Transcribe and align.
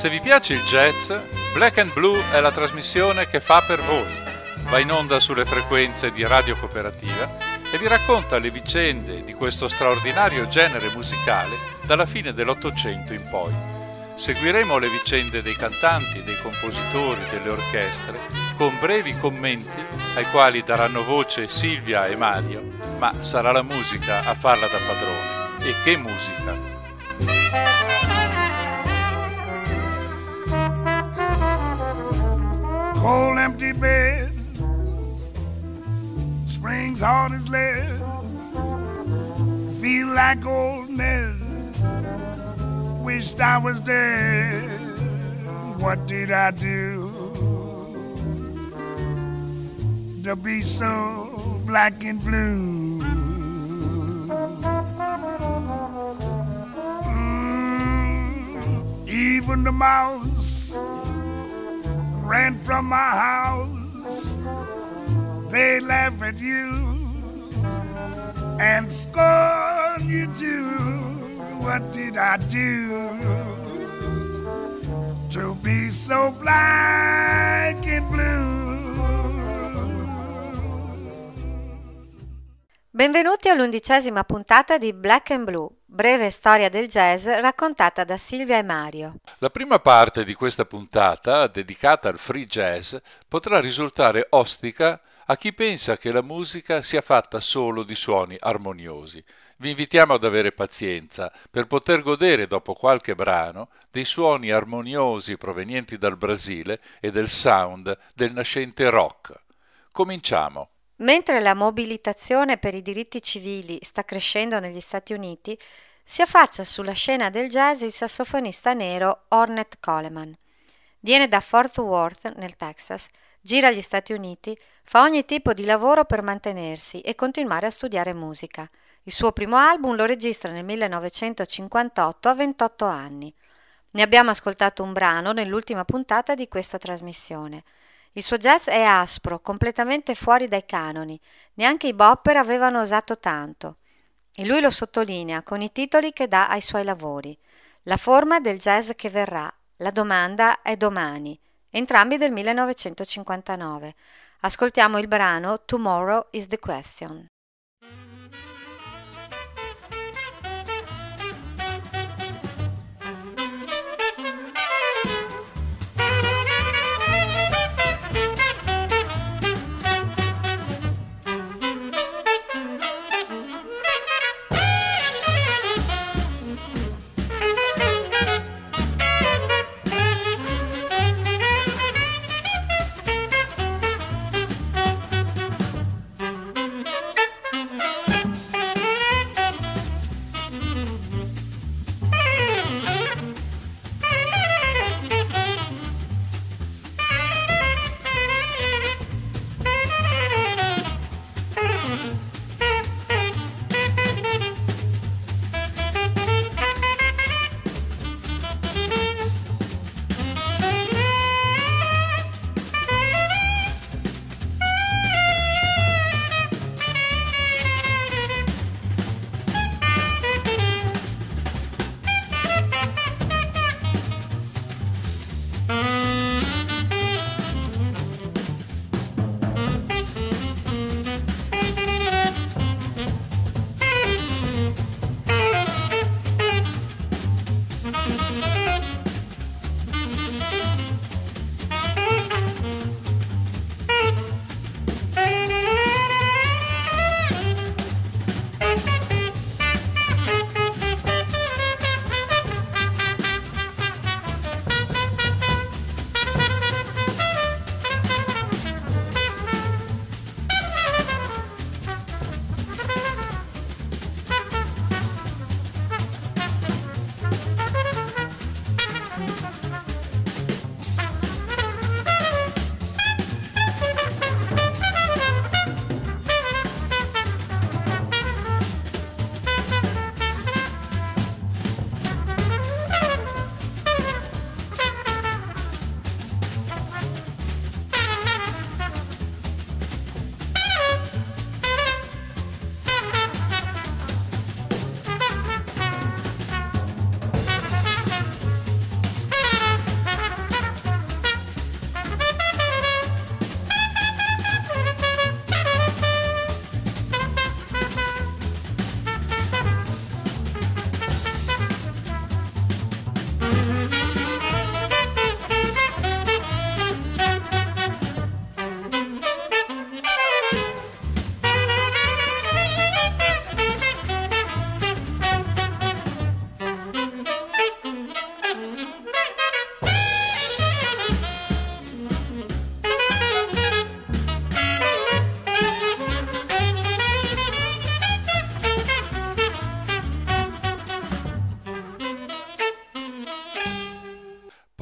Se 0.00 0.08
vi 0.08 0.18
piace 0.18 0.54
il 0.54 0.62
jazz, 0.62 1.12
Black 1.52 1.76
and 1.76 1.92
Blue 1.92 2.18
è 2.32 2.40
la 2.40 2.50
trasmissione 2.50 3.28
che 3.28 3.38
fa 3.38 3.60
per 3.60 3.82
voi. 3.82 4.10
Va 4.70 4.78
in 4.78 4.90
onda 4.90 5.20
sulle 5.20 5.44
frequenze 5.44 6.10
di 6.10 6.26
Radio 6.26 6.56
Cooperativa 6.56 7.36
e 7.70 7.76
vi 7.76 7.86
racconta 7.86 8.38
le 8.38 8.50
vicende 8.50 9.22
di 9.24 9.34
questo 9.34 9.68
straordinario 9.68 10.48
genere 10.48 10.88
musicale 10.94 11.54
dalla 11.82 12.06
fine 12.06 12.32
dell'Ottocento 12.32 13.12
in 13.12 13.28
poi. 13.28 13.52
Seguiremo 14.14 14.78
le 14.78 14.88
vicende 14.88 15.42
dei 15.42 15.54
cantanti, 15.54 16.24
dei 16.24 16.40
compositori, 16.40 17.20
delle 17.28 17.50
orchestre, 17.50 18.20
con 18.56 18.74
brevi 18.80 19.14
commenti 19.18 19.84
ai 20.14 20.24
quali 20.30 20.62
daranno 20.62 21.04
voce 21.04 21.46
Silvia 21.46 22.06
e 22.06 22.16
Mario, 22.16 22.62
ma 22.96 23.12
sarà 23.20 23.52
la 23.52 23.62
musica 23.62 24.20
a 24.20 24.34
farla 24.34 24.66
da 24.66 24.78
padrone. 24.78 25.68
E 25.68 25.74
che 25.84 25.98
musica! 25.98 28.19
Cold 33.00 33.38
empty 33.38 33.72
bed, 33.72 34.32
springs 36.46 37.00
hard 37.00 37.32
as 37.32 37.48
lead, 37.48 37.98
feel 39.80 40.08
like 40.08 40.44
old 40.44 40.90
men 40.90 41.40
Wished 43.10 43.40
I 43.40 43.58
was 43.58 43.80
dead. 43.80 44.78
What 45.80 46.06
did 46.06 46.30
I 46.30 46.50
do 46.52 47.10
to 50.22 50.36
be 50.36 50.60
so 50.60 51.60
black 51.66 52.04
and 52.04 52.22
blue? 52.22 53.00
Mm, 57.40 59.08
even 59.08 59.64
the 59.64 59.72
mouse 59.72 60.78
ran 62.30 62.56
from 62.56 62.86
my 62.86 63.10
house. 63.26 64.36
They 65.50 65.80
laugh 65.80 66.22
at 66.22 66.38
you 66.38 66.70
and 68.60 68.86
scorn 68.86 70.06
you 70.06 70.30
too. 70.38 70.78
What 71.58 71.90
did 71.90 72.16
I 72.16 72.36
do 72.46 73.10
to 75.30 75.54
be 75.56 75.90
so 75.90 76.30
black 76.38 77.84
and 77.86 78.06
blue? 78.08 78.38
Benvenuti 82.92 83.48
all'undicesima 83.48 84.22
puntata 84.24 84.78
di 84.78 84.92
Black 84.92 85.30
and 85.30 85.44
Blue, 85.44 85.68
breve 85.92 86.30
storia 86.30 86.68
del 86.68 86.86
jazz 86.86 87.26
raccontata 87.26 88.04
da 88.04 88.16
Silvia 88.16 88.58
e 88.58 88.62
Mario. 88.62 89.16
La 89.38 89.50
prima 89.50 89.80
parte 89.80 90.24
di 90.24 90.34
questa 90.34 90.64
puntata, 90.64 91.48
dedicata 91.48 92.08
al 92.08 92.18
free 92.18 92.44
jazz, 92.44 92.94
potrà 93.26 93.58
risultare 93.58 94.26
ostica 94.30 95.00
a 95.26 95.36
chi 95.36 95.52
pensa 95.52 95.96
che 95.98 96.12
la 96.12 96.22
musica 96.22 96.80
sia 96.80 97.00
fatta 97.00 97.40
solo 97.40 97.82
di 97.82 97.96
suoni 97.96 98.36
armoniosi. 98.38 99.22
Vi 99.56 99.70
invitiamo 99.70 100.14
ad 100.14 100.24
avere 100.24 100.52
pazienza 100.52 101.30
per 101.50 101.66
poter 101.66 102.02
godere 102.02 102.46
dopo 102.46 102.72
qualche 102.74 103.16
brano 103.16 103.68
dei 103.90 104.04
suoni 104.04 104.50
armoniosi 104.50 105.36
provenienti 105.36 105.98
dal 105.98 106.16
Brasile 106.16 106.80
e 107.00 107.10
del 107.10 107.28
sound 107.28 107.98
del 108.14 108.32
nascente 108.32 108.88
rock. 108.88 109.34
Cominciamo. 109.90 110.68
Mentre 111.00 111.40
la 111.40 111.54
mobilitazione 111.54 112.58
per 112.58 112.74
i 112.74 112.82
diritti 112.82 113.22
civili 113.22 113.78
sta 113.80 114.04
crescendo 114.04 114.60
negli 114.60 114.80
Stati 114.80 115.14
Uniti, 115.14 115.58
si 116.10 116.22
affaccia 116.22 116.64
sulla 116.64 116.90
scena 116.90 117.30
del 117.30 117.48
jazz 117.48 117.82
il 117.82 117.92
sassofonista 117.92 118.72
nero 118.72 119.26
Ornette 119.28 119.76
Coleman. 119.78 120.36
Viene 120.98 121.28
da 121.28 121.38
Fort 121.38 121.78
Worth, 121.78 122.34
nel 122.34 122.56
Texas, 122.56 123.06
gira 123.40 123.68
agli 123.68 123.80
Stati 123.80 124.12
Uniti, 124.12 124.58
fa 124.82 125.02
ogni 125.02 125.24
tipo 125.24 125.52
di 125.52 125.64
lavoro 125.64 126.04
per 126.04 126.22
mantenersi 126.22 127.00
e 127.00 127.14
continuare 127.14 127.66
a 127.66 127.70
studiare 127.70 128.12
musica. 128.12 128.68
Il 129.04 129.12
suo 129.12 129.30
primo 129.30 129.56
album 129.56 129.94
lo 129.94 130.04
registra 130.04 130.50
nel 130.50 130.64
1958 130.64 132.28
a 132.28 132.34
28 132.34 132.84
anni. 132.86 133.32
Ne 133.90 134.02
abbiamo 134.02 134.30
ascoltato 134.30 134.82
un 134.82 134.92
brano 134.92 135.30
nell'ultima 135.30 135.84
puntata 135.84 136.34
di 136.34 136.48
questa 136.48 136.76
trasmissione. 136.76 137.62
Il 138.14 138.24
suo 138.24 138.36
jazz 138.36 138.66
è 138.66 138.82
aspro, 138.82 139.38
completamente 139.38 140.16
fuori 140.16 140.48
dai 140.48 140.66
canoni, 140.66 141.20
neanche 141.54 141.86
i 141.86 141.94
bopper 141.94 142.36
avevano 142.36 142.80
osato 142.80 143.16
tanto. 143.20 143.76
E 144.34 144.46
lui 144.46 144.60
lo 144.60 144.70
sottolinea 144.70 145.42
con 145.42 145.60
i 145.60 145.72
titoli 145.72 146.12
che 146.12 146.28
dà 146.28 146.48
ai 146.48 146.60
suoi 146.60 146.84
lavori. 146.84 147.36
La 147.84 147.96
forma 147.96 148.40
del 148.40 148.58
jazz 148.58 148.90
che 148.96 149.10
verrà, 149.10 149.52
la 149.76 149.90
domanda 149.90 150.62
è 150.62 150.76
domani, 150.76 151.38
entrambi 151.70 152.18
del 152.18 152.32
1959. 152.32 153.94
Ascoltiamo 154.40 154.98
il 154.98 155.08
brano 155.08 155.64
Tomorrow 155.64 156.26
is 156.30 156.46
the 156.46 156.58
Question. 156.58 157.26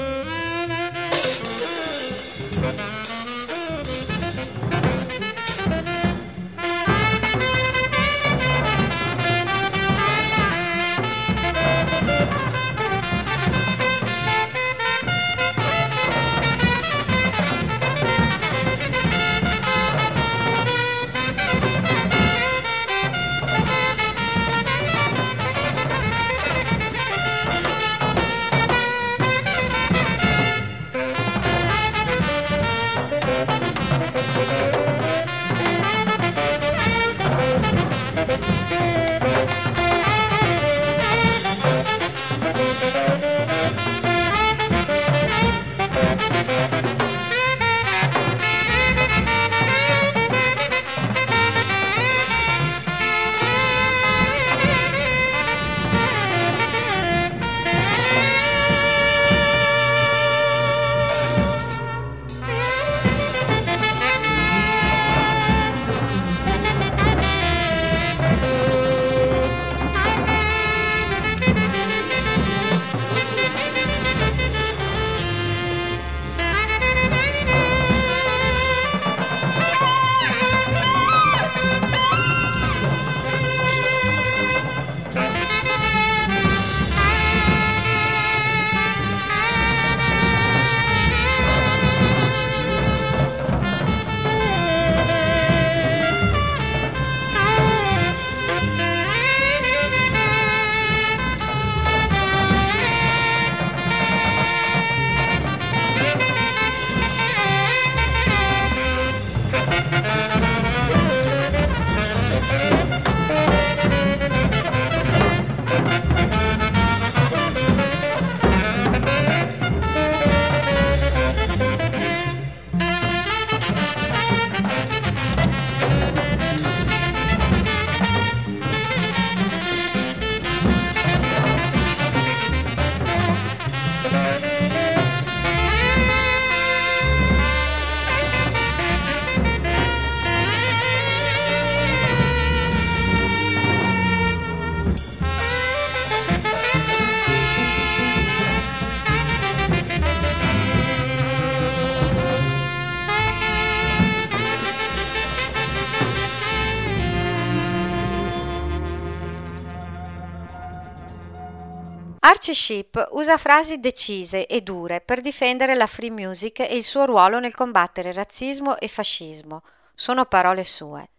Archie 162.42 162.54
Sheep 162.54 163.08
usa 163.12 163.38
frasi 163.38 163.78
decise 163.78 164.49
e 164.49 164.62
dure 164.62 165.00
per 165.00 165.20
difendere 165.20 165.76
la 165.76 165.87
free 165.87 166.11
music 166.11 166.58
e 166.58 166.75
il 166.75 166.82
suo 166.82 167.04
ruolo 167.04 167.38
nel 167.38 167.54
combattere 167.54 168.12
razzismo 168.12 168.78
e 168.78 168.88
fascismo. 168.88 169.62
Sono 169.94 170.25
parole 170.25 170.64
sue. 170.64 171.11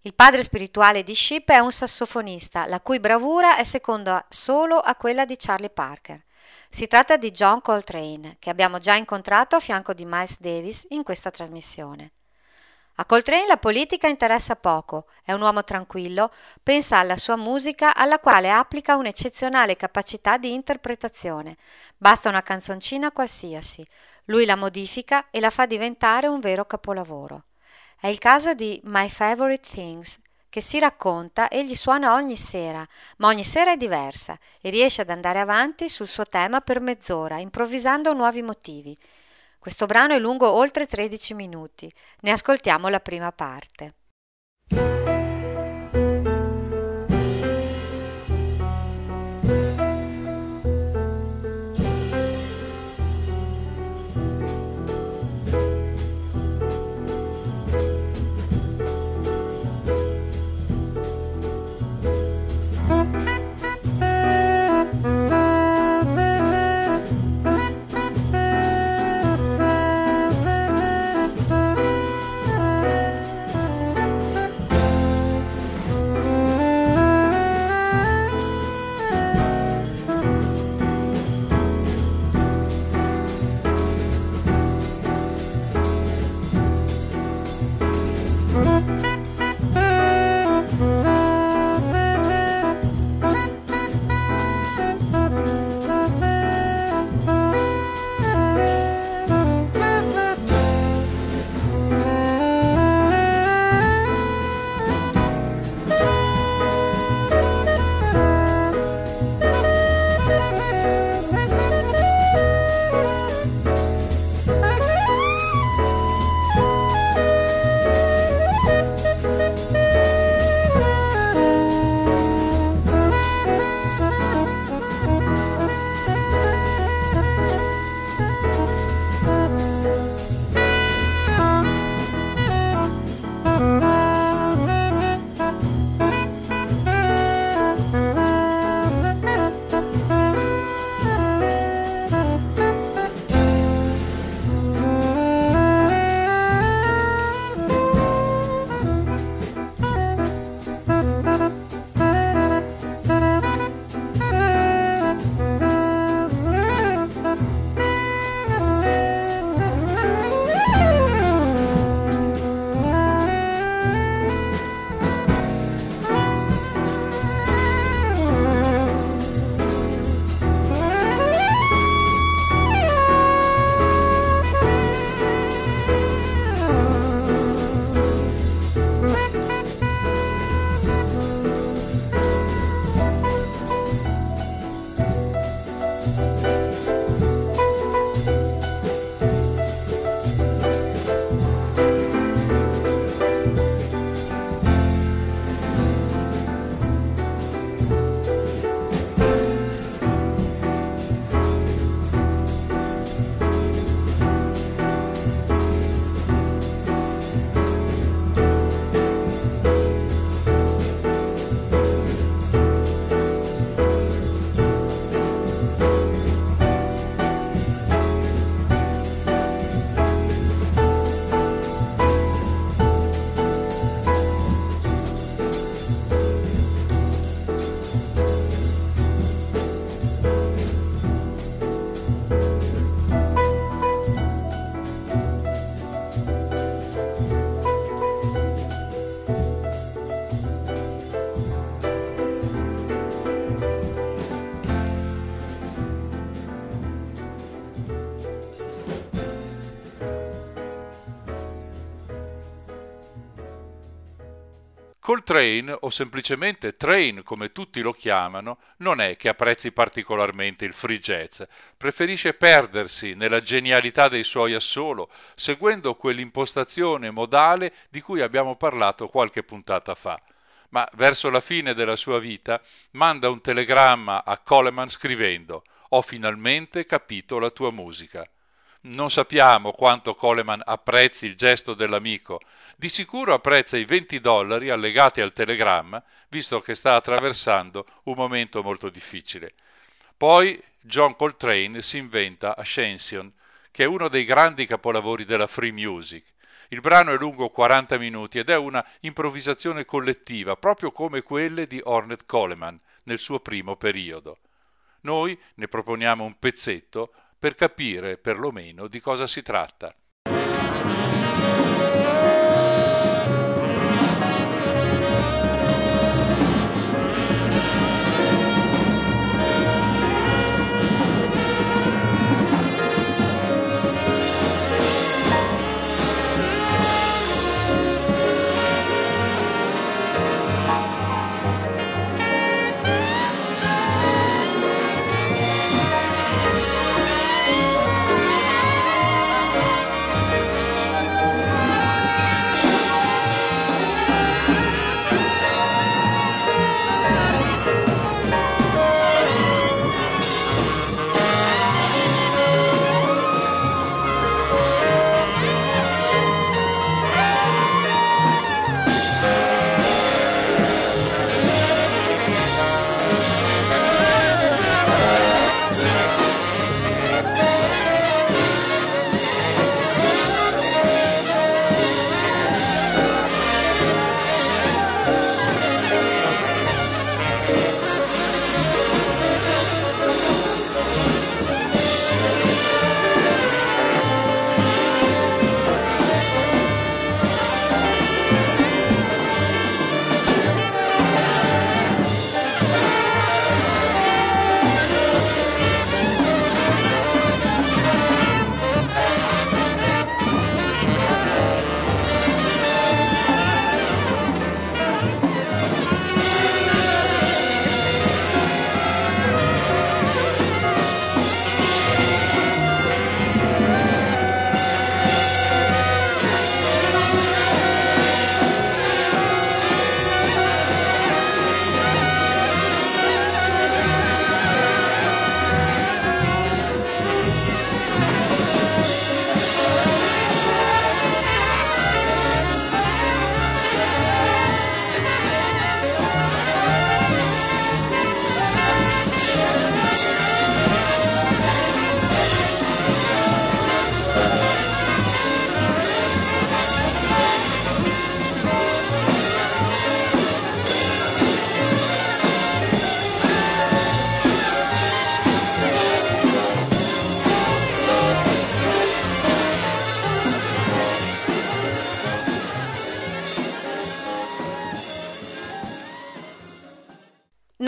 Il 0.00 0.14
padre 0.14 0.42
spirituale 0.42 1.02
di 1.02 1.14
Sheep 1.14 1.50
è 1.50 1.58
un 1.58 1.72
sassofonista, 1.72 2.64
la 2.64 2.80
cui 2.80 3.00
bravura 3.00 3.58
è 3.58 3.64
seconda 3.64 4.24
solo 4.30 4.78
a 4.78 4.94
quella 4.94 5.26
di 5.26 5.36
Charlie 5.36 5.68
Parker. 5.68 6.24
Si 6.70 6.86
tratta 6.86 7.18
di 7.18 7.30
John 7.32 7.60
Coltrane, 7.60 8.36
che 8.38 8.48
abbiamo 8.48 8.78
già 8.78 8.94
incontrato 8.94 9.56
a 9.56 9.60
fianco 9.60 9.92
di 9.92 10.06
Miles 10.06 10.40
Davis 10.40 10.86
in 10.88 11.02
questa 11.02 11.30
trasmissione. 11.30 12.12
A 13.02 13.04
Coltrane 13.04 13.48
la 13.48 13.56
politica 13.56 14.06
interessa 14.06 14.54
poco, 14.54 15.06
è 15.24 15.32
un 15.32 15.40
uomo 15.40 15.64
tranquillo, 15.64 16.30
pensa 16.62 16.98
alla 16.98 17.16
sua 17.16 17.34
musica 17.34 17.96
alla 17.96 18.20
quale 18.20 18.48
applica 18.48 18.94
un'eccezionale 18.94 19.74
capacità 19.74 20.36
di 20.36 20.52
interpretazione. 20.52 21.56
Basta 21.96 22.28
una 22.28 22.42
canzoncina 22.42 23.10
qualsiasi, 23.10 23.84
lui 24.26 24.44
la 24.44 24.54
modifica 24.54 25.30
e 25.30 25.40
la 25.40 25.50
fa 25.50 25.66
diventare 25.66 26.28
un 26.28 26.38
vero 26.38 26.64
capolavoro. 26.64 27.46
È 27.98 28.06
il 28.06 28.18
caso 28.18 28.54
di 28.54 28.80
My 28.84 29.08
Favorite 29.08 29.68
Things, 29.68 30.20
che 30.48 30.60
si 30.60 30.78
racconta 30.78 31.48
e 31.48 31.64
gli 31.64 31.74
suona 31.74 32.14
ogni 32.14 32.36
sera, 32.36 32.86
ma 33.16 33.26
ogni 33.26 33.42
sera 33.42 33.72
è 33.72 33.76
diversa 33.76 34.38
e 34.60 34.70
riesce 34.70 35.00
ad 35.00 35.10
andare 35.10 35.40
avanti 35.40 35.88
sul 35.88 36.06
suo 36.06 36.24
tema 36.24 36.60
per 36.60 36.78
mezz'ora, 36.78 37.40
improvvisando 37.40 38.12
nuovi 38.12 38.42
motivi. 38.42 38.96
Questo 39.62 39.86
brano 39.86 40.12
è 40.12 40.18
lungo 40.18 40.50
oltre 40.50 40.88
13 40.88 41.34
minuti. 41.34 41.88
Ne 42.22 42.32
ascoltiamo 42.32 42.88
la 42.88 42.98
prima 42.98 43.30
parte. 43.30 43.94
Coltrane, 255.22 255.76
o 255.82 255.88
semplicemente 255.88 256.76
Train 256.76 257.22
come 257.22 257.52
tutti 257.52 257.80
lo 257.80 257.92
chiamano, 257.92 258.58
non 258.78 259.00
è 259.00 259.14
che 259.14 259.28
apprezzi 259.28 259.70
particolarmente 259.70 260.64
il 260.64 260.72
free 260.72 260.98
jazz, 260.98 261.42
preferisce 261.76 262.34
perdersi 262.34 263.14
nella 263.14 263.40
genialità 263.40 264.08
dei 264.08 264.24
suoi 264.24 264.54
assolo, 264.54 265.08
seguendo 265.36 265.94
quell'impostazione 265.94 267.12
modale 267.12 267.72
di 267.88 268.00
cui 268.00 268.20
abbiamo 268.20 268.56
parlato 268.56 269.06
qualche 269.06 269.44
puntata 269.44 269.94
fa. 269.94 270.20
Ma 270.70 270.88
verso 270.94 271.30
la 271.30 271.40
fine 271.40 271.72
della 271.72 271.96
sua 271.96 272.18
vita 272.18 272.60
manda 272.92 273.30
un 273.30 273.40
telegramma 273.40 274.24
a 274.24 274.38
Coleman 274.38 274.90
scrivendo 274.90 275.62
Ho 275.90 276.02
finalmente 276.02 276.84
capito 276.84 277.38
la 277.38 277.50
tua 277.50 277.70
musica. 277.70 278.28
Non 278.84 279.12
sappiamo 279.12 279.70
quanto 279.70 280.16
Coleman 280.16 280.60
apprezzi 280.64 281.26
il 281.26 281.36
gesto 281.36 281.74
dell'amico, 281.74 282.40
di 282.74 282.88
sicuro 282.88 283.32
apprezza 283.32 283.76
i 283.76 283.84
20 283.84 284.18
dollari 284.18 284.70
allegati 284.70 285.20
al 285.20 285.32
telegramma, 285.32 286.02
visto 286.28 286.58
che 286.60 286.74
sta 286.74 286.96
attraversando 286.96 287.86
un 288.04 288.14
momento 288.16 288.60
molto 288.60 288.88
difficile. 288.88 289.54
Poi 290.16 290.60
John 290.80 291.14
Coltrane 291.14 291.80
si 291.80 291.98
inventa 291.98 292.56
Ascension, 292.56 293.32
che 293.70 293.84
è 293.84 293.86
uno 293.86 294.08
dei 294.08 294.24
grandi 294.24 294.66
capolavori 294.66 295.24
della 295.24 295.46
free 295.46 295.70
music. 295.70 296.24
Il 296.70 296.80
brano 296.80 297.12
è 297.12 297.16
lungo 297.16 297.50
40 297.50 297.96
minuti 297.98 298.38
ed 298.38 298.50
è 298.50 298.56
una 298.56 298.84
improvvisazione 299.00 299.84
collettiva, 299.84 300.56
proprio 300.56 300.90
come 300.90 301.22
quelle 301.22 301.68
di 301.68 301.80
Ornette 301.84 302.24
Coleman 302.26 302.80
nel 303.04 303.20
suo 303.20 303.38
primo 303.38 303.76
periodo. 303.76 304.38
Noi 305.02 305.38
ne 305.54 305.68
proponiamo 305.68 306.24
un 306.24 306.36
pezzetto 306.36 307.12
per 307.42 307.56
capire 307.56 308.18
perlomeno 308.18 308.86
di 308.86 309.00
cosa 309.00 309.26
si 309.26 309.42
tratta. 309.42 309.92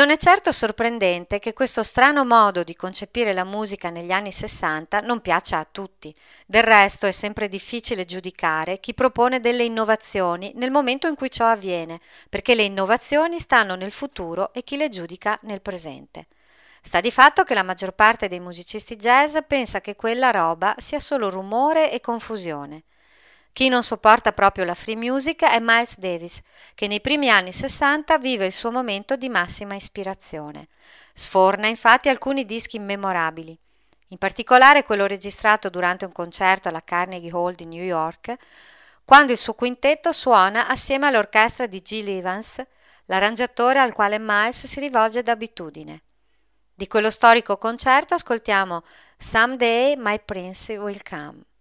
Non 0.05 0.13
è 0.13 0.19
certo 0.19 0.53
sorprendente 0.53 1.39
che 1.39 1.55
questo 1.55 1.83
strano 1.83 2.27
modo 2.27 2.63
di 2.63 2.77
concepire 2.77 3.33
la 3.33 3.43
musica 3.43 3.89
negli 3.89 4.11
anni 4.11 4.33
Sessanta 4.33 5.01
non 5.01 5.23
piaccia 5.23 5.57
a 5.57 5.67
tutti. 5.69 6.15
Del 6.45 6.63
resto 6.63 7.07
è 7.07 7.11
sempre 7.11 7.49
difficile 7.49 8.05
giudicare 8.05 8.81
chi 8.81 8.93
propone 8.93 9.41
delle 9.41 9.65
innovazioni 9.65 10.53
nel 10.57 10.71
momento 10.71 11.07
in 11.07 11.15
cui 11.15 11.31
ciò 11.31 11.47
avviene, 11.47 12.01
perché 12.29 12.55
le 12.55 12.65
innovazioni 12.65 13.41
stanno 13.41 13.77
nel 13.77 13.93
futuro 13.93 14.53
e 14.53 14.63
chi 14.63 14.77
le 14.77 14.91
giudica 14.91 15.39
nel 15.45 15.63
presente. 15.63 16.27
Sta 16.83 17.01
di 17.01 17.11
fatto 17.11 17.43
che 17.43 17.55
la 17.55 17.63
maggior 17.63 17.93
parte 17.93 18.29
dei 18.29 18.41
musicisti 18.41 18.97
jazz 18.97 19.39
pensa 19.47 19.81
che 19.81 19.97
quella 19.97 20.31
roba 20.31 20.75
sia 20.77 21.01
solo 21.01 21.31
rumore 21.31 21.91
e 21.91 22.01
confusione. 22.01 22.83
Chi 23.55 23.69
non 23.69 23.85
sopporta 23.85 24.33
proprio 24.33 24.65
la 24.65 24.75
free 24.75 24.97
music 24.97 25.45
è 25.45 25.61
Miles 25.61 25.97
Davis, 25.99 26.41
che 26.75 26.89
nei 26.89 27.01
primi 27.01 27.31
anni 27.31 27.53
60 27.53 28.19
vive 28.19 28.47
il 28.47 28.53
suo 28.53 28.73
momento 28.73 29.15
di 29.15 29.29
massima 29.29 29.77
ispirazione. 29.77 30.67
Sforna 31.15 31.69
infatti 31.69 32.09
alcuni 32.09 32.47
dischi 32.47 32.81
memorabili, 32.81 33.57
in 34.09 34.19
particolare 34.19 34.83
quello 34.83 35.07
registrato 35.07 35.71
durante 35.71 36.05
un 36.05 36.11
concerto 36.11 36.67
alla 36.67 36.83
Carnegie 36.83 37.31
Hall 37.31 37.55
di 37.55 37.65
New 37.65 37.85
York, 37.85 38.35
quando 39.05 39.31
il 39.31 39.39
suo 39.39 39.55
quintetto 39.55 40.11
suona 40.11 40.67
assieme 40.67 41.07
all'orchestra 41.07 41.67
di 41.69 41.81
Gil 41.81 42.09
Evans, 42.09 42.61
l'arrangiatore 43.05 43.79
al 43.79 43.93
quale 43.93 44.19
Miles 44.19 44.67
si 44.67 44.81
rivolge 44.81 45.23
d'abitudine. 45.23 46.03
Di 46.75 46.89
quello 46.89 47.09
storico 47.09 47.57
concerto 47.57 48.15
ascoltiamo 48.15 48.83
Someday 49.17 49.95
My 49.97 50.21
Prince 50.25 50.77
Will 50.77 50.99
Come. 51.09 51.54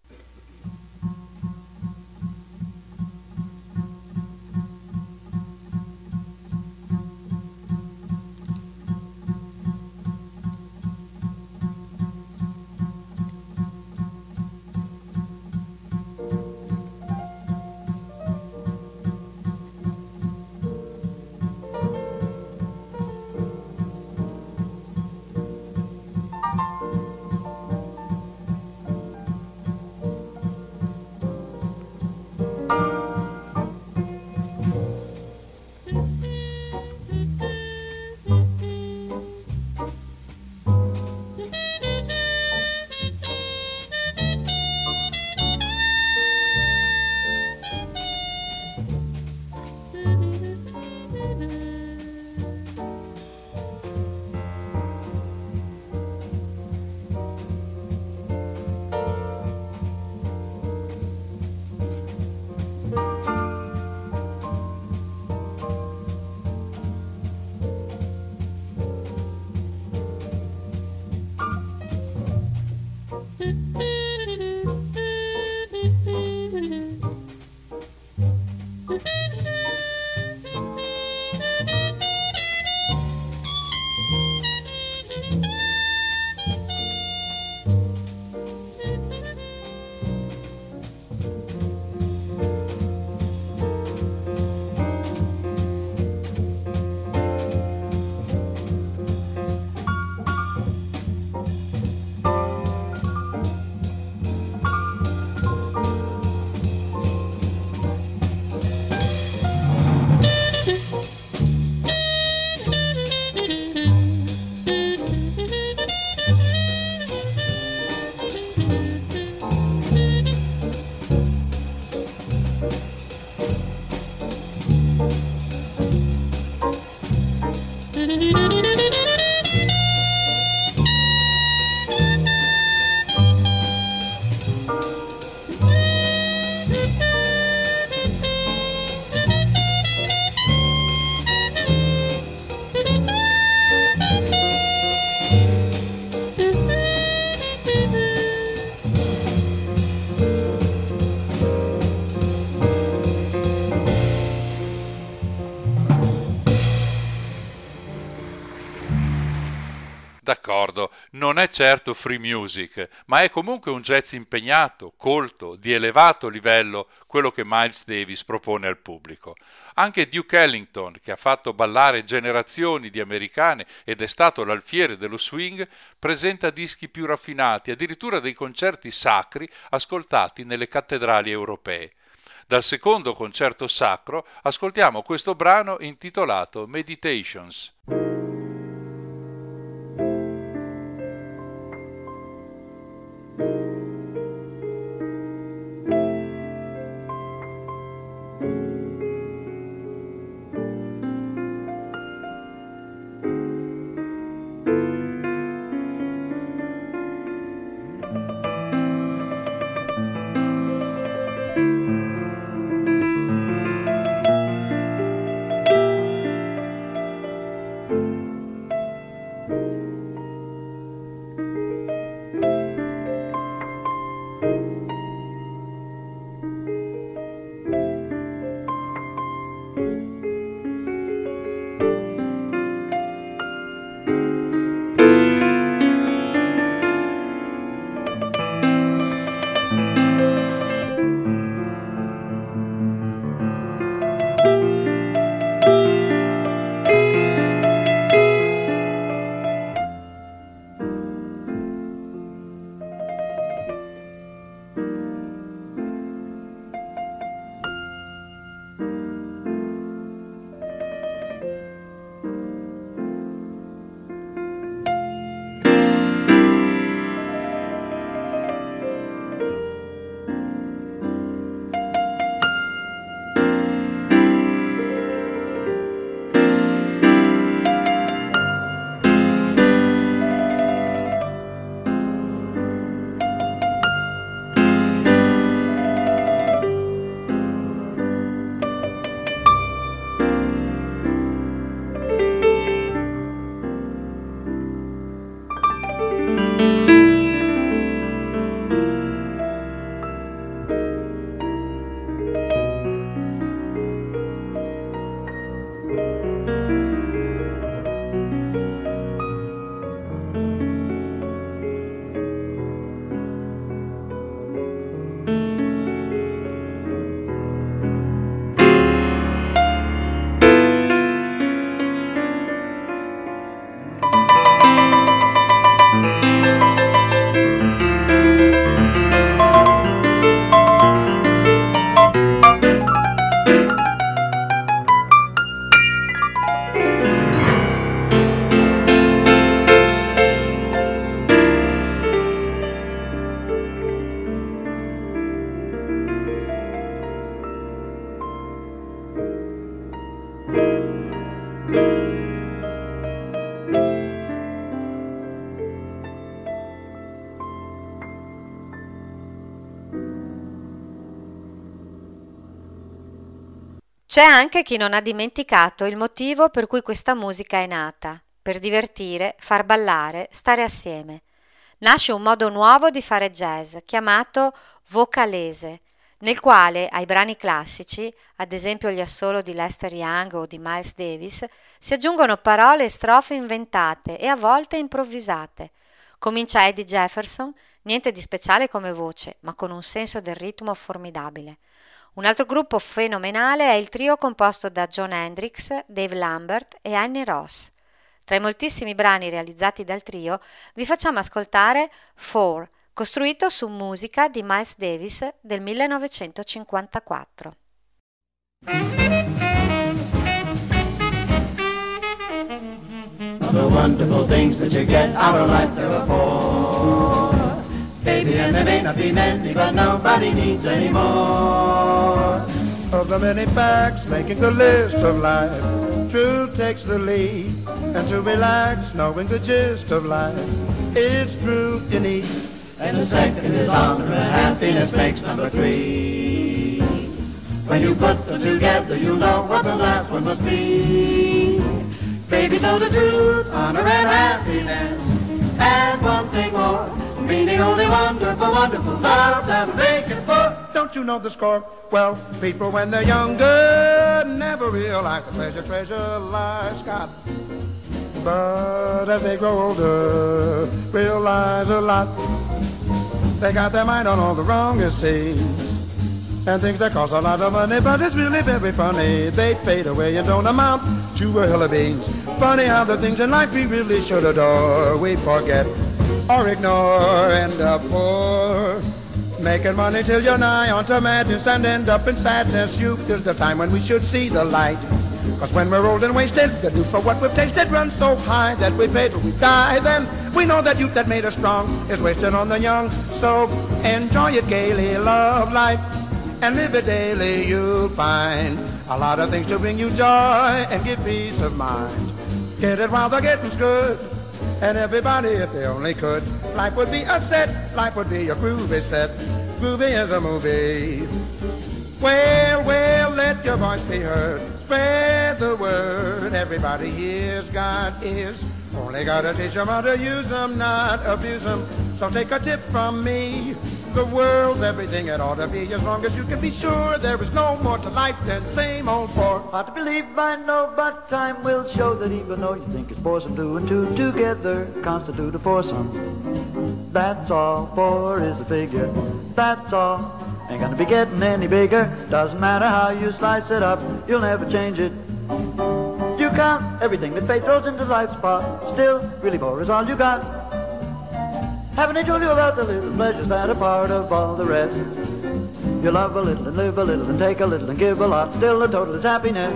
Non 161.13 161.37
è 161.37 161.47
certo 161.47 161.93
free 161.93 162.19
music, 162.19 162.87
ma 163.07 163.21
è 163.21 163.29
comunque 163.29 163.71
un 163.71 163.81
jazz 163.81 164.13
impegnato, 164.13 164.93
colto, 164.97 165.55
di 165.55 165.73
elevato 165.73 166.29
livello, 166.29 166.87
quello 167.07 167.31
che 167.31 167.43
Miles 167.45 167.85
Davis 167.85 168.23
propone 168.23 168.67
al 168.67 168.77
pubblico. 168.77 169.35
Anche 169.75 170.07
Duke 170.07 170.37
Ellington, 170.37 170.97
che 171.01 171.11
ha 171.11 171.15
fatto 171.15 171.53
ballare 171.53 172.03
generazioni 172.03 172.89
di 172.89 172.99
americane 172.99 173.65
ed 173.83 174.01
è 174.01 174.07
stato 174.07 174.43
l'alfiere 174.43 174.97
dello 174.97 175.17
swing, 175.17 175.67
presenta 175.99 176.49
dischi 176.49 176.89
più 176.89 177.05
raffinati, 177.05 177.71
addirittura 177.71 178.19
dei 178.19 178.33
concerti 178.33 178.89
sacri 178.91 179.47
ascoltati 179.69 180.43
nelle 180.43 180.67
cattedrali 180.67 181.29
europee. 181.29 181.93
Dal 182.47 182.63
secondo 182.63 183.13
concerto 183.13 183.67
sacro 183.67 184.27
ascoltiamo 184.41 185.01
questo 185.01 185.33
brano 185.33 185.77
intitolato 185.79 186.67
Meditations. 186.67 188.22
C'è 364.13 364.21
anche 364.21 364.61
chi 364.61 364.77
non 364.77 364.93
ha 364.93 365.01
dimenticato 365.01 365.85
il 365.85 365.97
motivo 365.97 366.49
per 366.49 366.67
cui 366.67 366.83
questa 366.83 367.15
musica 367.15 367.57
è 367.57 367.65
nata, 367.65 368.21
per 368.43 368.59
divertire, 368.59 369.35
far 369.39 369.63
ballare, 369.63 370.29
stare 370.31 370.61
assieme. 370.61 371.23
Nasce 371.79 372.11
un 372.11 372.21
modo 372.21 372.49
nuovo 372.49 372.91
di 372.91 373.01
fare 373.01 373.31
jazz, 373.31 373.77
chiamato 373.85 374.53
vocalese, 374.89 375.79
nel 376.19 376.39
quale 376.39 376.87
ai 376.89 377.05
brani 377.05 377.35
classici, 377.35 378.13
ad 378.35 378.51
esempio 378.51 378.91
gli 378.91 379.01
assolo 379.01 379.41
di 379.41 379.55
Lester 379.55 379.91
Young 379.91 380.33
o 380.33 380.45
di 380.45 380.59
Miles 380.59 380.93
Davis, 380.93 381.43
si 381.79 381.95
aggiungono 381.95 382.37
parole 382.37 382.83
e 382.83 382.89
strofe 382.89 383.33
inventate 383.33 384.19
e 384.19 384.27
a 384.27 384.35
volte 384.35 384.77
improvvisate. 384.77 385.71
Comincia 386.19 386.67
Eddie 386.67 386.85
Jefferson, 386.85 387.51
niente 387.81 388.11
di 388.11 388.21
speciale 388.21 388.69
come 388.69 388.93
voce, 388.93 389.37
ma 389.39 389.55
con 389.55 389.71
un 389.71 389.81
senso 389.81 390.21
del 390.21 390.35
ritmo 390.35 390.75
formidabile. 390.75 391.57
Un 392.15 392.25
altro 392.25 392.45
gruppo 392.45 392.77
fenomenale 392.77 393.71
è 393.71 393.73
il 393.73 393.89
trio 393.89 394.17
composto 394.17 394.69
da 394.69 394.85
John 394.85 395.11
Hendricks, 395.11 395.85
Dave 395.87 396.13
Lambert 396.13 396.77
e 396.83 396.93
Annie 396.93 397.23
Ross. 397.23 397.71
Tra 398.23 398.35
i 398.35 398.39
moltissimi 398.39 398.93
brani 398.93 399.29
realizzati 399.29 399.83
dal 399.83 400.03
trio 400.03 400.39
vi 400.75 400.85
facciamo 400.85 401.17
ascoltare 401.17 401.89
Four, 402.13 402.69
costruito 402.93 403.49
su 403.49 403.67
musica 403.67 404.27
di 404.27 404.43
Miles 404.43 404.77
Davis 404.77 405.27
del 405.41 405.61
1954. 405.61 407.55
The 413.53 413.67
wonderful 413.69 414.27
things 414.27 414.59
that 414.59 414.71
you 414.71 414.85
get 414.85 415.15
out 415.15 415.33
of 415.35 415.49
life 415.49 415.73
there 415.75 415.87
are 415.87 416.05
four. 416.05 416.42
Baby, 418.03 418.33
and 418.33 418.53
there 418.53 418.65
may 418.65 418.81
not 418.81 418.97
be 418.97 419.13
many, 419.13 419.53
but 419.53 419.71
nobody 419.73 420.33
needs 420.33 420.65
any 420.65 420.89
more. 420.89 422.43
Of 422.91 423.07
the 423.07 423.17
many 423.17 423.45
facts 423.45 424.07
making 424.07 424.41
the 424.41 424.51
list 424.51 424.97
of 424.97 425.19
life, 425.19 426.11
truth 426.11 426.55
takes 426.55 426.83
the 426.83 426.99
lead. 426.99 427.49
And 427.95 428.05
to 428.09 428.21
relax, 428.21 428.93
knowing 428.93 429.27
the 429.27 429.39
gist 429.39 429.91
of 429.91 430.05
life, 430.05 430.35
it's 430.97 431.41
truth 431.41 431.93
you 431.93 432.01
need. 432.01 432.25
And 432.79 432.97
the 432.97 433.05
second 433.05 433.53
is 433.53 433.69
honor, 433.69 434.05
and 434.05 434.29
happiness 434.29 434.93
makes 434.93 435.21
number 435.21 435.49
three. 435.49 436.81
When 437.67 437.81
you 437.81 437.95
put 437.95 438.25
them 438.25 438.41
together, 438.41 438.97
you 438.97 439.15
know 439.15 439.45
what 439.45 439.63
the 439.63 439.75
last 439.77 440.11
one 440.11 440.25
must 440.25 440.43
be. 440.43 441.59
Baby, 442.29 442.57
so 442.57 442.77
the 442.79 442.89
truth, 442.89 443.49
honor, 443.53 443.79
and 443.79 444.07
happiness. 444.07 445.01
And 445.57 446.01
one 446.01 446.27
thing 446.27 446.51
more 446.51 447.02
meaning 447.27 447.59
only 447.59 447.85
oh, 447.85 447.91
wonderful, 447.91 448.51
wonderful 448.51 448.93
love 448.97 449.47
that'll 449.47 449.75
make 449.75 450.07
it 450.07 450.21
for. 450.25 450.55
Don't 450.73 450.95
you 450.95 451.03
know 451.03 451.19
the 451.19 451.29
score? 451.29 451.63
Well, 451.91 452.17
people 452.41 452.71
when 452.71 452.91
they're 452.91 453.03
younger 453.03 454.23
never 454.27 454.69
realize 454.69 455.23
the 455.25 455.31
pleasure 455.31 455.61
treasure 455.61 456.19
lies. 456.19 456.81
got. 456.83 457.09
But 458.23 459.09
as 459.09 459.21
they 459.23 459.37
grow 459.37 459.59
older, 459.67 460.65
realize 460.91 461.69
a 461.69 461.81
lot. 461.81 462.07
They 463.39 463.51
got 463.51 463.73
their 463.73 463.85
mind 463.85 464.07
on 464.07 464.19
all 464.19 464.35
the 464.35 464.43
wrongest 464.43 465.01
things. 465.01 465.82
And 466.45 466.61
things 466.61 466.77
that 466.79 466.91
cost 466.91 467.13
a 467.13 467.21
lot 467.21 467.39
of 467.39 467.53
money, 467.53 467.79
but 467.79 468.01
it's 468.01 468.15
really 468.15 468.41
very 468.41 468.73
funny. 468.73 469.29
They 469.29 469.55
fade 469.63 469.87
away 469.87 470.17
and 470.17 470.27
don't 470.27 470.45
amount 470.45 470.81
to 471.17 471.39
a 471.39 471.47
hill 471.47 471.63
of 471.63 471.71
beans. 471.71 472.09
Funny 472.37 472.65
how 472.65 472.83
the 472.83 472.97
things 472.97 473.21
in 473.21 473.31
life 473.31 473.53
we 473.53 473.65
really 473.65 474.01
should 474.01 474.25
adore, 474.25 474.97
we 474.97 475.15
forget 475.15 475.65
or 476.29 476.49
ignore, 476.49 477.29
end 477.29 477.61
up 477.61 477.81
poor. 477.83 478.81
Making 479.39 479.77
money 479.77 480.03
till 480.03 480.21
you're 480.21 480.37
nigh 480.37 480.69
onto 480.71 480.99
madness 480.99 481.47
and 481.47 481.65
end 481.65 481.87
up 481.87 482.07
in 482.07 482.17
sadness. 482.17 482.77
Youth 482.77 483.09
is 483.09 483.23
the 483.23 483.33
time 483.33 483.57
when 483.59 483.71
we 483.71 483.79
should 483.79 484.03
see 484.03 484.27
the 484.27 484.43
light. 484.43 484.79
Cause 485.39 485.53
when 485.53 485.69
we're 485.69 485.87
old 485.87 486.03
and 486.03 486.13
wasted, 486.13 486.49
the 486.61 486.71
due 486.71 486.83
for 486.83 486.99
what 486.99 487.21
we've 487.21 487.33
tasted 487.33 487.71
runs 487.71 487.95
so 487.95 488.17
high 488.17 488.55
that 488.55 488.73
we 488.73 488.89
pay 488.89 489.07
till 489.07 489.21
we 489.21 489.31
die. 489.39 489.79
Then 489.79 490.05
we 490.35 490.45
know 490.45 490.61
that 490.61 490.77
youth 490.77 490.93
that 490.93 491.07
made 491.07 491.23
us 491.23 491.35
strong 491.37 491.69
is 491.89 492.01
wasted 492.01 492.33
on 492.33 492.49
the 492.49 492.59
young. 492.59 492.89
So 493.11 493.49
enjoy 493.85 494.33
it 494.33 494.47
gaily, 494.49 494.97
love 494.97 495.53
life, 495.53 495.79
and 496.43 496.57
live 496.57 496.75
it 496.75 496.85
daily. 496.85 497.47
You'll 497.47 497.87
find 497.87 498.59
a 498.89 498.97
lot 498.97 499.17
of 499.21 499.29
things 499.29 499.47
to 499.47 499.57
bring 499.57 499.79
you 499.79 499.89
joy 499.91 500.65
and 500.69 500.83
give 500.83 501.01
peace 501.05 501.41
of 501.41 501.55
mind. 501.55 502.11
Get 502.59 502.79
it 502.79 502.91
while 502.91 503.07
the 503.07 503.21
getting's 503.21 503.55
good. 503.55 503.97
And 504.61 504.77
everybody, 504.77 505.29
if 505.29 505.53
they 505.53 505.65
only 505.65 505.93
could, 505.93 506.21
life 506.53 506.75
would 506.75 506.91
be 506.91 507.03
a 507.03 507.17
set, 507.21 507.73
life 507.77 507.95
would 507.95 508.09
be 508.09 508.27
a 508.27 508.35
groovy 508.35 508.81
set. 508.81 509.09
Groovy 509.61 509.91
as 509.91 510.11
a 510.11 510.19
movie. 510.19 511.07
Well, 512.01 512.65
well, 512.65 513.11
let 513.11 513.45
your 513.45 513.55
voice 513.55 513.83
be 513.83 513.99
heard. 513.99 514.41
Spread 514.63 515.39
the 515.39 515.55
word. 515.55 516.33
Everybody 516.33 516.89
hears 516.89 517.49
God 517.51 517.93
is. 518.03 518.43
Only 518.75 519.05
gotta 519.05 519.33
teach 519.33 519.53
them 519.53 519.69
how 519.69 519.79
to 519.79 519.97
use 519.97 520.27
them, 520.27 520.57
not 520.57 520.99
abuse 521.05 521.43
them. 521.43 521.65
So 521.95 522.09
take 522.09 522.31
a 522.31 522.39
tip 522.39 522.59
from 522.63 523.01
me. 523.01 523.55
The 523.93 524.05
world's 524.05 524.63
everything 524.63 525.09
it 525.09 525.21
ought 525.21 525.35
to 525.35 525.47
be 525.47 525.71
as 525.71 525.83
long 525.83 526.03
as 526.03 526.17
you 526.17 526.23
can 526.23 526.41
be 526.41 526.49
sure 526.49 526.97
there 526.97 527.21
is 527.21 527.31
no 527.31 527.57
more 527.61 527.77
to 527.77 527.89
life 527.91 528.17
than 528.25 528.43
same 528.47 528.89
old 528.89 529.11
four. 529.11 529.39
Hard 529.51 529.67
to 529.67 529.71
believe, 529.71 530.05
I 530.17 530.35
know, 530.35 530.73
but 530.75 531.07
time 531.07 531.43
will 531.43 531.67
show 531.67 531.93
that 531.93 532.11
even 532.11 532.41
though 532.41 532.55
you 532.55 532.65
think 532.69 532.89
it's 532.89 532.99
boresome, 532.99 533.35
two 533.35 533.57
and 533.57 533.67
two 533.67 533.95
together 533.95 534.65
constitute 534.81 535.35
a 535.35 535.39
foursome. 535.39 536.89
That's 536.91 537.29
all, 537.29 537.67
four 537.75 538.19
is 538.19 538.39
the 538.39 538.45
figure, 538.45 538.87
that's 539.35 539.71
all. 539.71 539.99
Ain't 540.49 540.59
gonna 540.59 540.75
be 540.75 540.85
getting 540.85 541.21
any 541.21 541.45
bigger, 541.45 541.85
doesn't 542.09 542.39
matter 542.39 542.65
how 542.67 542.89
you 542.89 543.11
slice 543.11 543.51
it 543.51 543.61
up, 543.61 543.79
you'll 544.07 544.21
never 544.21 544.49
change 544.49 544.79
it. 544.79 544.91
You 546.19 546.31
count 546.31 546.81
everything 546.81 547.13
that 547.13 547.27
fate 547.27 547.43
throws 547.43 547.67
into 547.67 547.85
life's 547.85 548.15
pot, 548.15 548.67
still, 548.69 549.07
really 549.21 549.37
four 549.37 549.61
is 549.61 549.69
all 549.69 549.85
you 549.85 549.95
got. 549.95 550.42
Haven't 551.75 551.97
I 551.97 552.03
told 552.03 552.21
you 552.21 552.29
about 552.29 552.55
the 552.55 552.63
little 552.63 552.93
pleasures 552.93 553.29
that 553.29 553.49
are 553.49 553.55
part 553.55 553.89
of 553.89 554.11
all 554.11 554.35
the 554.35 554.45
rest? 554.45 554.75
You 555.83 555.89
love 555.89 556.15
a 556.15 556.21
little 556.21 556.47
and 556.47 556.55
live 556.55 556.77
a 556.77 556.83
little 556.83 557.09
and 557.09 557.17
take 557.17 557.39
a 557.39 557.47
little 557.47 557.67
and 557.67 557.79
give 557.79 557.99
a 557.99 558.07
lot, 558.07 558.31
still 558.35 558.59
the 558.59 558.67
total 558.67 558.93
is 558.93 559.01
happiness. 559.01 559.51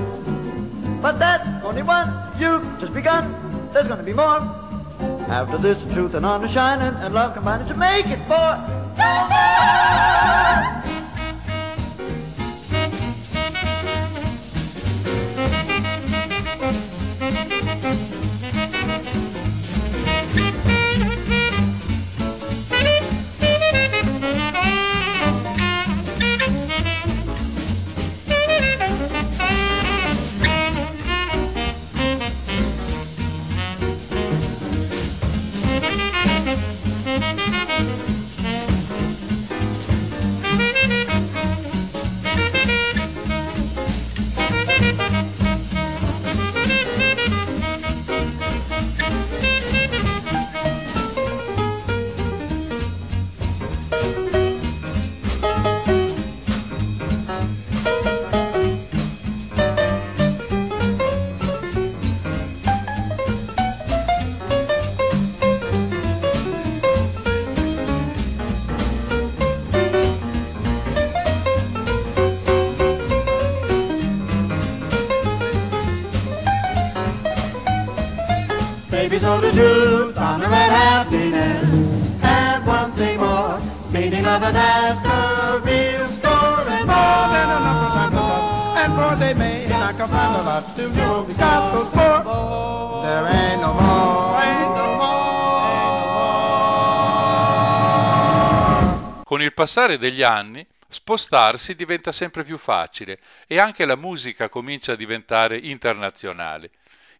But 0.99 1.19
that's 1.19 1.47
only 1.63 1.83
one, 1.83 2.11
you've 2.39 2.63
just 2.79 2.91
begun, 2.91 3.31
there's 3.71 3.87
gonna 3.87 4.01
be 4.01 4.13
more. 4.13 4.41
After 5.29 5.59
this, 5.59 5.83
truth 5.93 6.15
and 6.15 6.25
honor 6.25 6.47
shining 6.47 6.95
and 7.01 7.13
love 7.13 7.35
combining 7.35 7.67
to 7.67 7.75
make 7.75 8.07
it 8.07 8.19
four. 8.27 9.76
It 84.43 84.53
that's 84.53 85.01
the 85.01 85.61
real 85.63 86.07
story. 86.09 86.83
More 86.85 87.27
than 87.33 87.49
enough 87.57 87.79
for 87.83 87.91
time 87.97 88.11
to 88.11 88.21
and 88.81 88.93
more 88.95 89.15
they 89.15 89.33
may 89.33 89.67
not 89.67 89.97
come 89.97 90.09
find 90.09 90.35
a 90.35 90.43
lot. 90.43 90.65
Still, 90.65 90.91
you 90.95 91.03
only 91.03 91.33
got 91.33 91.73
those 91.73 91.89
four. 91.89 93.03
There. 93.03 93.27
Ain't 93.27 93.61
no 93.61 93.73
more. 93.73 93.97
Con 99.27 99.41
il 99.41 99.53
passare 99.53 99.97
degli 99.97 100.23
anni, 100.23 100.65
spostarsi 100.87 101.75
diventa 101.75 102.13
sempre 102.13 102.45
più 102.45 102.57
facile 102.57 103.19
e 103.45 103.59
anche 103.59 103.83
la 103.83 103.97
musica 103.97 104.47
comincia 104.47 104.93
a 104.93 104.95
diventare 104.95 105.57
internazionale. 105.57 106.69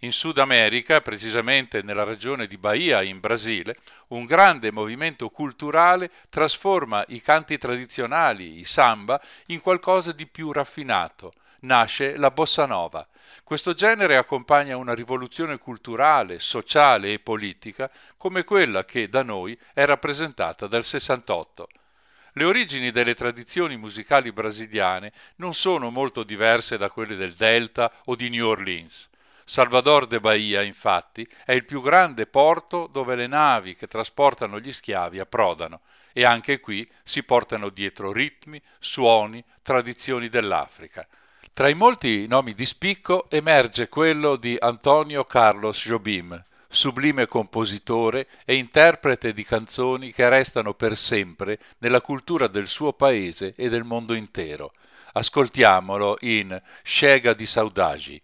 In 0.02 0.12
Sud 0.12 0.38
America, 0.38 1.02
precisamente 1.02 1.82
nella 1.82 2.04
regione 2.04 2.46
di 2.46 2.58
Bahia 2.58 3.02
in 3.02 3.20
Brasile, 3.20 3.78
un 4.10 4.26
grande 4.26 4.72
movimento 4.72 5.30
culturale 5.30 6.12
trasforma 6.30 7.04
i 7.08 7.20
canti 7.20 7.58
tradizionali, 7.58 8.60
i 8.60 8.66
samba, 8.66 9.20
in 9.48 9.60
qualcosa 9.60 10.12
di 10.12 10.28
più 10.28 10.52
raffinato. 10.52 11.34
Nasce 11.62 12.16
la 12.16 12.30
bossa 12.30 12.68
nova. 12.68 13.08
Questo 13.44 13.74
genere 13.74 14.18
accompagna 14.18 14.78
una 14.78 14.94
rivoluzione 14.94 15.58
culturale, 15.58 16.38
sociale 16.38 17.12
e 17.12 17.20
politica 17.20 17.90
come 18.18 18.44
quella 18.44 18.86
che 18.86 19.10
da 19.10 19.24
noi 19.24 19.58
è 19.74 19.84
rappresentata 19.86 20.68
dal 20.68 20.86
68. 20.86 21.68
Le 22.34 22.44
origini 22.44 22.92
delle 22.92 23.16
tradizioni 23.16 23.78
musicali 23.78 24.32
brasiliane 24.32 25.12
non 25.38 25.56
sono 25.56 25.90
molto 25.90 26.22
diverse 26.22 26.78
da 26.78 26.92
quelle 26.92 27.16
del 27.16 27.34
Delta 27.34 27.92
o 28.06 28.16
di 28.16 28.30
New 28.30 28.46
Orleans. 28.46 29.10
Salvador 29.50 30.08
de 30.08 30.20
Bahia, 30.20 30.62
infatti, 30.62 31.26
è 31.46 31.54
il 31.54 31.64
più 31.64 31.82
grande 31.82 32.28
porto 32.28 32.86
dove 32.92 33.16
le 33.16 33.28
navi 33.28 33.78
che 33.78 33.88
trasportano 33.88 34.60
gli 34.60 34.74
schiavi 34.74 35.20
approdano 35.20 35.84
e 36.12 36.26
anche 36.26 36.60
qui 36.60 36.86
si 37.02 37.24
portano 37.24 37.70
dietro 37.70 38.12
ritmi, 38.12 38.62
suoni, 38.78 39.42
tradizioni 39.62 40.28
dell'Africa. 40.28 41.08
Tra 41.54 41.70
i 41.70 41.76
molti 41.76 42.28
nomi 42.28 42.56
di 42.56 42.66
spicco 42.66 43.30
emerge 43.30 43.88
quello 43.88 44.36
di 44.36 44.58
Antonio 44.60 45.24
Carlos 45.24 45.82
Jobim, 45.82 46.44
sublime 46.68 47.26
compositore 47.26 48.28
e 48.44 48.56
interprete 48.56 49.32
di 49.32 49.46
canzoni 49.46 50.12
che 50.12 50.28
restano 50.28 50.74
per 50.74 50.98
sempre 50.98 51.58
nella 51.78 52.02
cultura 52.02 52.48
del 52.48 52.68
suo 52.68 52.92
paese 52.92 53.54
e 53.56 53.70
del 53.70 53.86
mondo 53.86 54.14
intero. 54.14 54.74
Ascoltiamolo 55.14 56.18
in 56.20 56.62
Scega 56.84 57.34
di 57.34 57.46
Saudagi. 57.46 58.22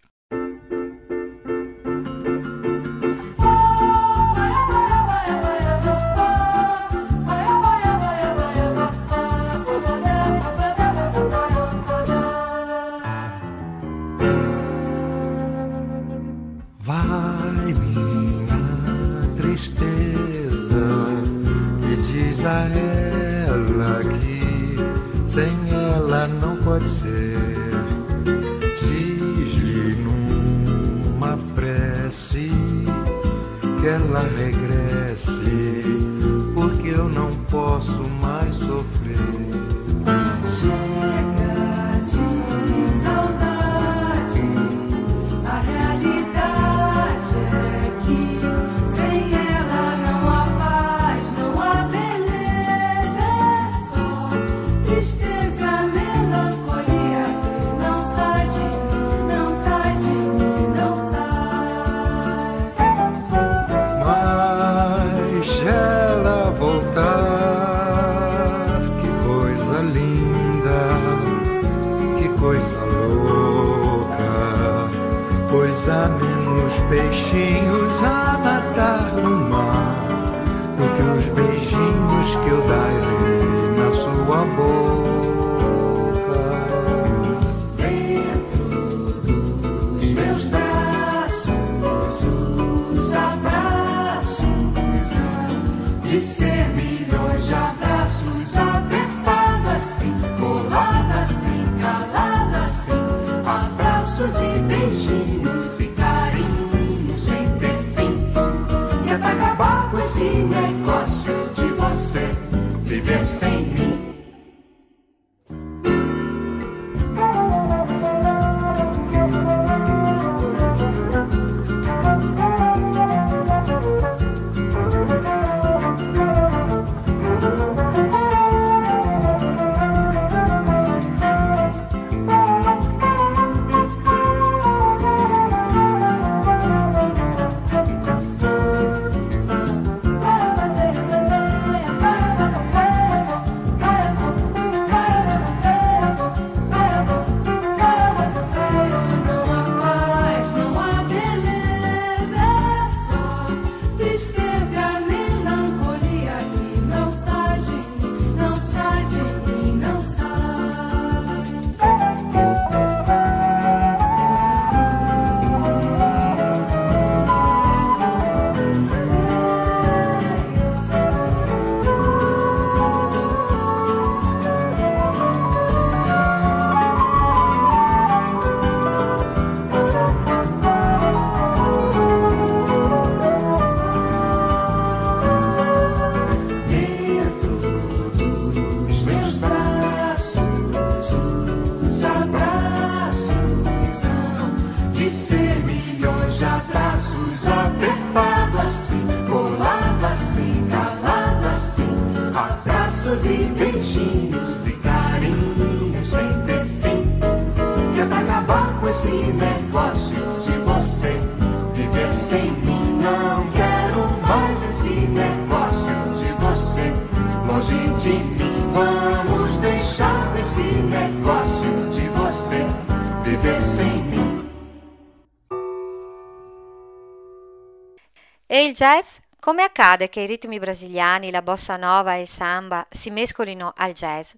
Jazz? 228.74 229.18
Come 229.38 229.62
accade 229.62 230.08
che 230.08 230.22
i 230.22 230.26
ritmi 230.26 230.58
brasiliani, 230.58 231.30
la 231.30 231.42
bossa 231.42 231.76
nova 231.76 232.14
e 232.14 232.22
il 232.22 232.28
samba 232.28 232.84
si 232.90 233.08
mescolino 233.10 233.72
al 233.76 233.92
jazz? 233.92 234.32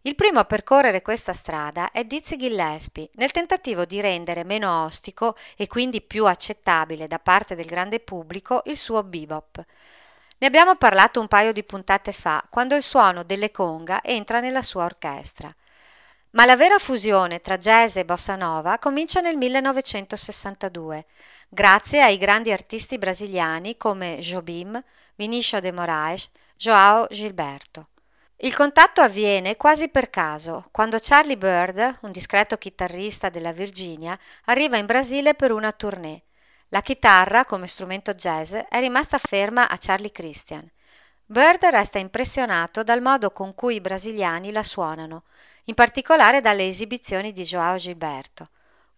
Il 0.00 0.14
primo 0.14 0.38
a 0.38 0.44
percorrere 0.44 1.02
questa 1.02 1.34
strada 1.34 1.90
è 1.90 2.04
Dizzy 2.04 2.36
Gillespie, 2.38 3.10
nel 3.16 3.32
tentativo 3.32 3.84
di 3.84 4.00
rendere 4.00 4.44
meno 4.44 4.84
ostico 4.84 5.36
e 5.56 5.66
quindi 5.66 6.00
più 6.00 6.24
accettabile 6.24 7.06
da 7.06 7.18
parte 7.18 7.54
del 7.54 7.66
grande 7.66 8.00
pubblico 8.00 8.62
il 8.64 8.78
suo 8.78 9.02
bebop. 9.02 9.62
Ne 10.38 10.46
abbiamo 10.46 10.76
parlato 10.76 11.20
un 11.20 11.28
paio 11.28 11.52
di 11.52 11.62
puntate 11.62 12.14
fa, 12.14 12.42
quando 12.48 12.74
il 12.74 12.82
suono 12.82 13.24
delle 13.24 13.50
conga 13.50 14.02
entra 14.02 14.40
nella 14.40 14.62
sua 14.62 14.84
orchestra. 14.84 15.54
Ma 16.30 16.46
la 16.46 16.56
vera 16.56 16.78
fusione 16.78 17.42
tra 17.42 17.58
jazz 17.58 17.96
e 17.96 18.06
bossa 18.06 18.36
nova 18.36 18.78
comincia 18.78 19.20
nel 19.20 19.36
1962, 19.36 21.04
grazie 21.48 22.02
ai 22.02 22.18
grandi 22.18 22.52
artisti 22.52 22.98
brasiliani 22.98 23.76
come 23.76 24.18
Jobim, 24.18 24.82
Vinicio 25.14 25.60
de 25.60 25.72
Moraes, 25.72 26.30
João 26.56 27.06
Gilberto. 27.08 27.88
Il 28.38 28.54
contatto 28.54 29.00
avviene 29.00 29.56
quasi 29.56 29.88
per 29.88 30.10
caso, 30.10 30.68
quando 30.70 30.98
Charlie 31.00 31.38
Bird, 31.38 32.00
un 32.02 32.12
discreto 32.12 32.58
chitarrista 32.58 33.30
della 33.30 33.52
Virginia, 33.52 34.18
arriva 34.44 34.76
in 34.76 34.84
Brasile 34.84 35.34
per 35.34 35.52
una 35.52 35.72
tournée. 35.72 36.22
La 36.68 36.82
chitarra, 36.82 37.46
come 37.46 37.66
strumento 37.66 38.12
jazz, 38.12 38.52
è 38.52 38.78
rimasta 38.80 39.16
ferma 39.18 39.68
a 39.68 39.78
Charlie 39.78 40.10
Christian. 40.10 40.70
Bird 41.24 41.64
resta 41.64 41.98
impressionato 41.98 42.82
dal 42.82 43.00
modo 43.00 43.30
con 43.30 43.54
cui 43.54 43.76
i 43.76 43.80
brasiliani 43.80 44.52
la 44.52 44.62
suonano, 44.62 45.24
in 45.64 45.74
particolare 45.74 46.40
dalle 46.40 46.66
esibizioni 46.66 47.32
di 47.32 47.42
João 47.42 47.76
Gilberto. 47.76 48.50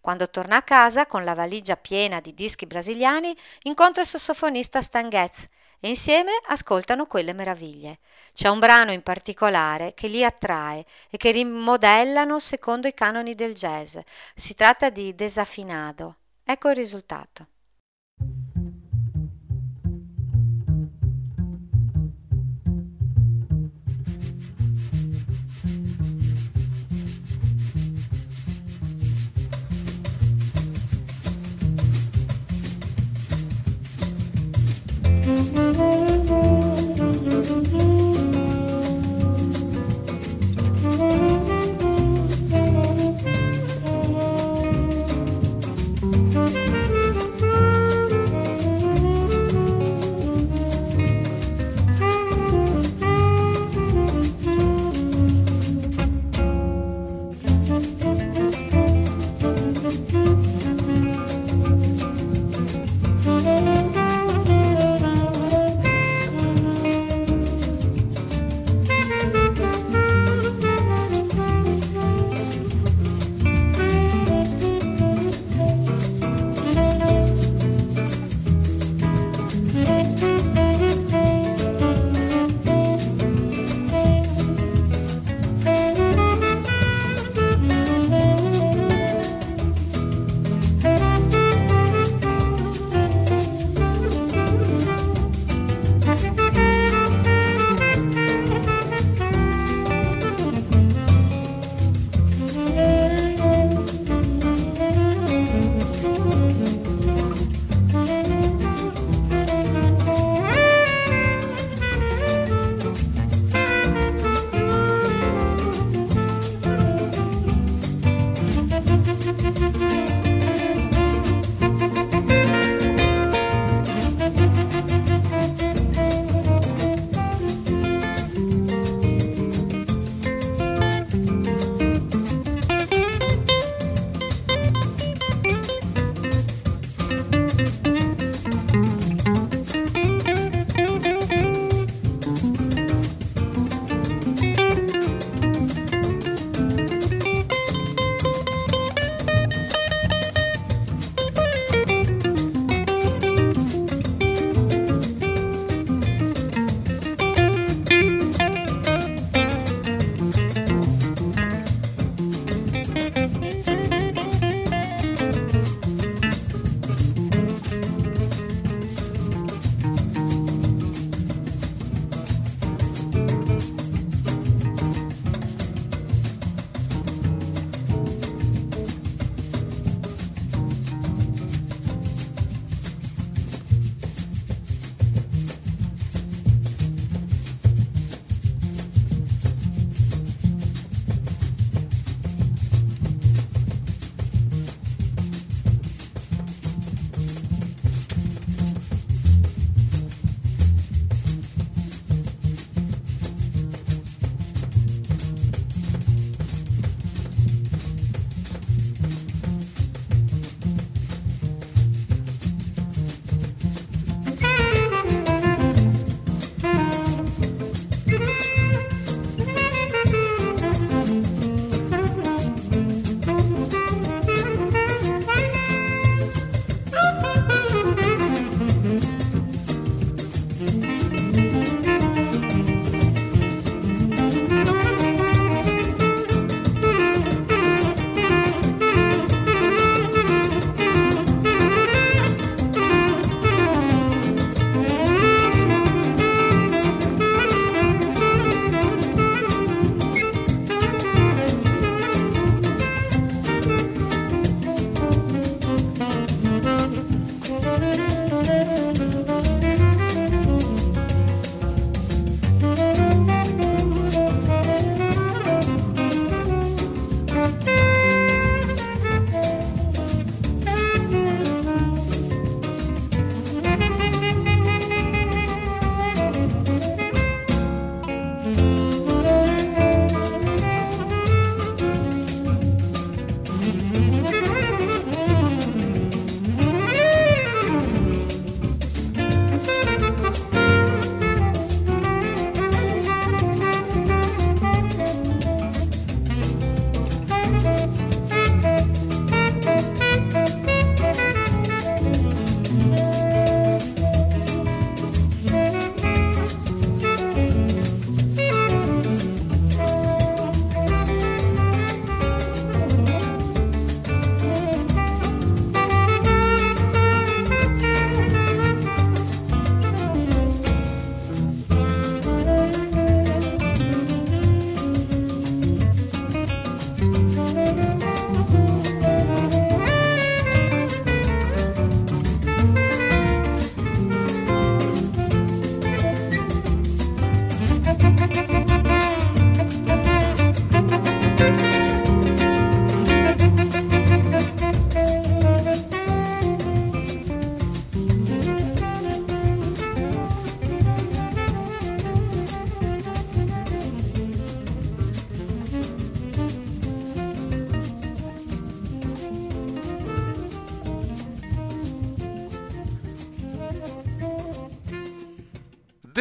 Quando 0.09 0.27
torna 0.27 0.55
a 0.55 0.63
casa 0.63 1.05
con 1.05 1.23
la 1.23 1.35
valigia 1.35 1.77
piena 1.77 2.19
di 2.19 2.33
dischi 2.33 2.65
brasiliani, 2.65 3.37
incontra 3.61 4.01
il 4.01 4.07
sassofonista 4.07 4.81
Stan 4.81 5.07
Getz 5.07 5.47
e 5.79 5.87
insieme 5.87 6.31
ascoltano 6.47 7.05
quelle 7.05 7.31
meraviglie. 7.31 7.99
C'è 8.33 8.47
un 8.47 8.57
brano 8.57 8.91
in 8.91 9.03
particolare 9.03 9.93
che 9.93 10.07
li 10.07 10.25
attrae 10.25 10.83
e 11.11 11.17
che 11.17 11.29
rimodellano 11.29 12.39
secondo 12.39 12.87
i 12.87 12.93
canoni 12.95 13.35
del 13.35 13.53
jazz. 13.53 13.99
Si 14.33 14.55
tratta 14.55 14.89
di 14.89 15.13
Desafinado. 15.13 16.15
Ecco 16.43 16.69
il 16.69 16.75
risultato. 16.75 17.45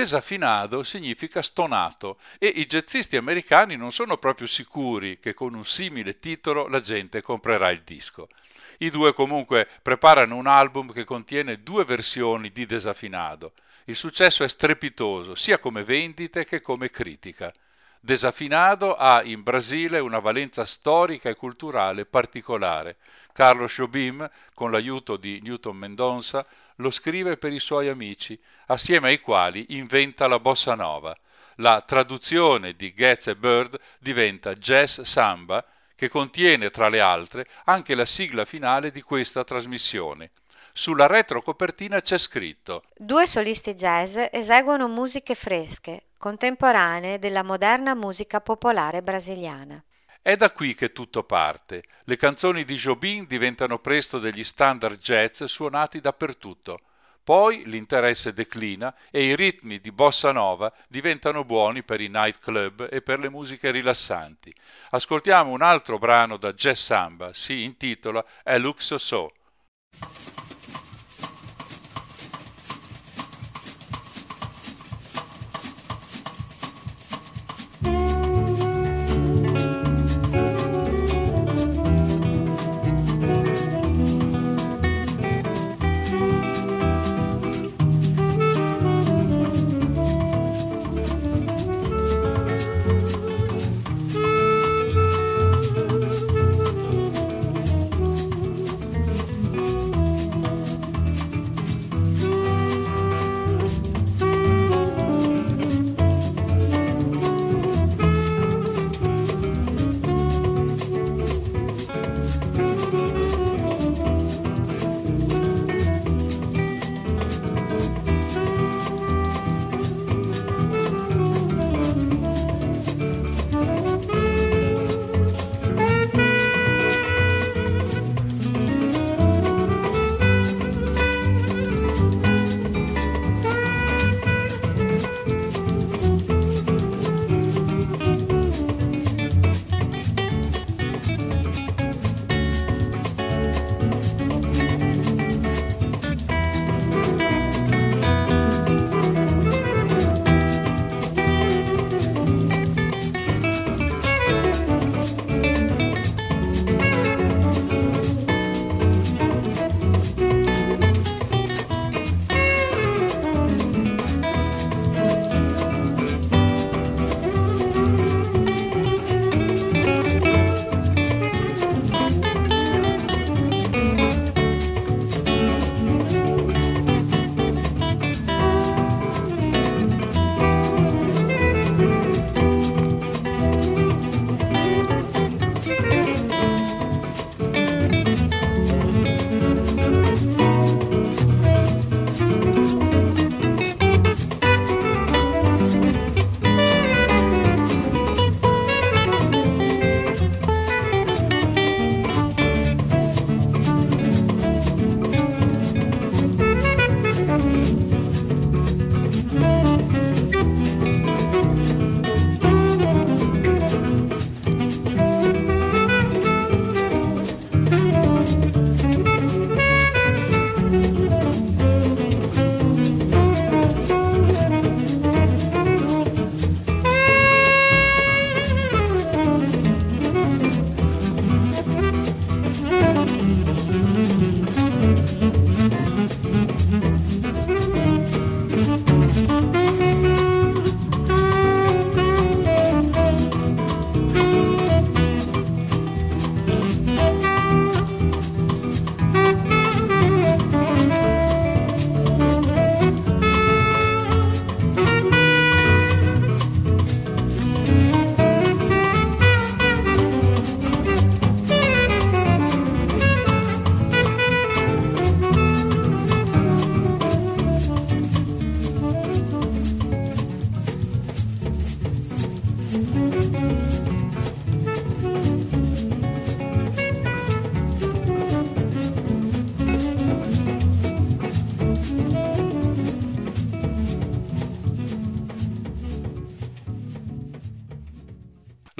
Desafinado 0.09 0.83
significa 0.85 1.43
stonato 1.43 2.19
e 2.39 2.47
i 2.47 2.65
jazzisti 2.65 3.19
americani 3.19 3.77
non 3.77 3.93
sono 3.93 4.17
proprio 4.17 4.47
sicuri 4.47 5.19
che 5.19 5.35
con 5.35 5.53
un 5.53 5.67
simile 5.67 6.19
titolo 6.19 6.67
la 6.67 6.81
gente 6.81 7.21
comprerà 7.21 7.69
il 7.69 7.83
disco. 7.83 8.29
I 8.79 8.89
due 8.89 9.13
comunque 9.13 9.69
preparano 9.83 10.35
un 10.37 10.47
album 10.47 10.95
che 10.95 11.05
contiene 11.05 11.63
due 11.63 11.85
versioni 11.85 12.51
di 12.53 12.65
Desafinado. 12.65 13.53
Il 13.85 13.97
successo 13.97 14.45
è 14.45 14.49
strepitoso 14.49 15.35
sia 15.35 15.59
come 15.59 15.85
vendite 15.85 16.47
che 16.47 16.63
come 16.63 16.89
critica. 16.89 17.53
Desafinado 18.01 18.97
ha 18.97 19.23
in 19.25 19.43
Brasile 19.43 19.99
una 19.99 20.21
valenza 20.21 20.65
storica 20.65 21.29
e 21.29 21.35
culturale 21.35 22.07
particolare. 22.07 22.97
Carlos 23.35 23.75
Jobim, 23.75 24.27
con 24.55 24.71
l'aiuto 24.71 25.17
di 25.17 25.41
Newton 25.43 25.77
Mendonça, 25.77 26.47
lo 26.79 26.91
scrive 26.91 27.37
per 27.37 27.53
i 27.53 27.59
suoi 27.59 27.89
amici, 27.89 28.39
assieme 28.67 29.09
ai 29.09 29.21
quali 29.21 29.67
inventa 29.71 30.27
la 30.27 30.39
bossa 30.39 30.75
nova. 30.75 31.17
La 31.57 31.81
traduzione 31.81 32.75
di 32.75 32.93
Getz 32.95 33.29
e 33.29 33.37
Bird 33.37 33.79
diventa 33.99 34.55
Jazz 34.55 35.01
Samba, 35.01 35.65
che 35.95 36.09
contiene, 36.09 36.71
tra 36.71 36.89
le 36.89 37.01
altre, 37.01 37.47
anche 37.65 37.97
la 37.97 38.05
sigla 38.05 38.45
finale 38.45 38.93
di 38.93 39.03
questa 39.03 39.43
trasmissione. 39.43 40.31
Sulla 40.73 41.09
retrocopertina 41.09 42.01
c'è 42.01 42.19
scritto 42.19 42.85
Due 42.97 43.27
solisti 43.27 43.75
jazz 43.75 44.17
eseguono 44.31 44.87
musiche 44.87 45.35
fresche, 45.35 46.11
contemporanee 46.17 47.19
della 47.19 47.43
moderna 47.43 47.97
musica 47.97 48.41
popolare 48.41 49.03
brasiliana. 49.03 49.83
È 50.21 50.37
da 50.37 50.51
qui 50.51 50.75
che 50.75 50.93
tutto 50.93 51.23
parte. 51.23 51.85
Le 52.05 52.17
canzoni 52.17 52.65
di 52.65 52.75
Jobim 52.75 53.27
diventano 53.27 53.79
presto 53.79 54.19
degli 54.19 54.45
standard 54.45 54.99
jazz 54.99 55.45
suonati 55.45 56.01
dappertutto. 56.01 56.81
Poi 57.29 57.65
l'interesse 57.67 58.33
declina 58.33 58.95
e 59.11 59.25
i 59.25 59.37
ritmi 59.37 59.81
di 59.81 59.93
bossa 59.93 60.33
nova 60.33 60.73
diventano 60.89 61.45
buoni 61.45 61.83
per 61.83 62.01
i 62.01 62.09
nightclub 62.09 62.89
e 62.91 63.03
per 63.03 63.19
le 63.19 63.29
musiche 63.29 63.71
rilassanti. 63.71 64.55
Ascoltiamo 64.91 65.51
un 65.51 65.61
altro 65.61 65.99
brano 65.99 66.39
da 66.39 66.55
Jazz 66.55 66.81
Samba, 66.81 67.35
si 67.35 67.65
intitola 67.65 68.25
È 68.43 68.57
Luxo 68.59 68.97
So. 68.97 69.33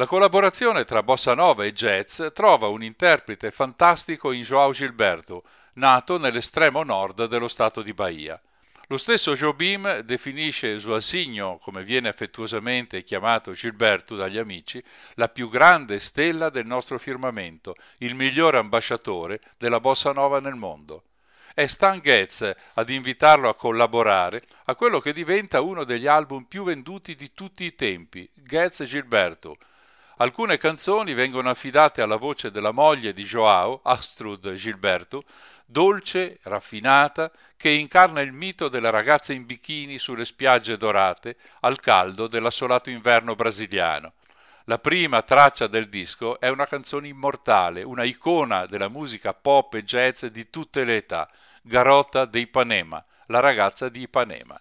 Collaborazione 0.09 0.87
tra 0.87 1.03
bossa 1.03 1.35
nova 1.35 1.67
e 1.67 1.75
jazz 1.75 2.23
trova 2.33 2.69
un 2.69 2.83
interprete 2.83 3.51
fantastico 3.51 4.33
in 4.33 4.41
João 4.41 4.73
Gilberto, 4.73 5.45
nato 5.75 6.17
nell'estremo 6.17 6.83
nord 6.83 7.27
dello 7.27 7.47
stato 7.47 7.83
di 7.83 7.93
Bahia. 7.93 8.41
Lo 8.87 8.97
stesso 8.97 9.35
Jobim 9.35 9.99
definisce 9.99 10.79
Joasigno, 10.79 11.59
come 11.59 11.85
viene 11.85 12.09
affettuosamente 12.09 13.05
chiamato 13.05 13.53
Gilberto 13.53 14.17
dagli 14.17 14.39
amici, 14.39 14.83
la 15.17 15.29
più 15.29 15.51
grande 15.51 15.99
stella 15.99 16.49
del 16.49 16.65
nostro 16.65 16.99
firmamento, 16.99 17.75
il 17.99 18.15
migliore 18.15 18.57
ambasciatore 18.57 19.41
della 19.59 19.79
bossa 19.79 20.13
nova 20.13 20.41
nel 20.41 20.55
mondo. 20.55 21.03
È 21.53 21.67
Stan 21.67 22.01
Getz 22.01 22.51
ad 22.73 22.89
invitarlo 22.89 23.51
a 23.51 23.55
collaborare 23.55 24.43
a 24.65 24.75
quello 24.75 25.01
che 25.01 25.13
diventa 25.13 25.61
uno 25.61 25.85
degli 25.85 26.07
album 26.07 26.45
più 26.45 26.65
venduti 26.65 27.15
di 27.15 27.31
tutti 27.35 27.65
i 27.65 27.75
tempi, 27.75 28.27
Getz 28.33 28.85
Gilberto, 28.85 29.59
Alcune 30.21 30.59
canzoni 30.59 31.15
vengono 31.15 31.49
affidate 31.49 32.03
alla 32.03 32.17
voce 32.17 32.51
della 32.51 32.73
moglie 32.73 33.13
di 33.13 33.23
Joao, 33.23 33.81
Astrud 33.85 34.53
Gilberto, 34.55 35.23
dolce, 35.65 36.41
raffinata, 36.43 37.31
che 37.57 37.71
incarna 37.71 38.21
il 38.21 38.33
mito 38.33 38.69
della 38.69 38.91
ragazza 38.91 39.33
in 39.33 39.47
bikini 39.47 39.97
sulle 39.99 40.25
spiagge 40.25 40.77
dorate 40.77 41.37
al 41.61 41.79
caldo 41.79 42.27
dell'assolato 42.27 42.91
inverno 42.91 43.37
brasiliano. 43.37 44.15
La 44.65 44.79
prima 44.79 45.23
traccia 45.23 45.69
del 45.69 45.89
disco 45.89 46.41
è 46.41 46.49
una 46.49 46.67
canzone 46.67 47.07
immortale, 47.07 47.85
una 47.85 48.03
icona 48.03 48.67
della 48.67 48.89
musica 48.89 49.33
pop 49.35 49.75
e 49.75 49.85
jazz 49.85 50.25
di 50.25 50.51
tutte 50.51 50.83
le 50.83 50.97
età, 50.97 51.31
Garota 51.63 52.25
de 52.25 52.41
Ipanema, 52.41 53.05
la 53.27 53.39
ragazza 53.39 53.89
di 53.89 54.01
Ipanema. 54.01 54.61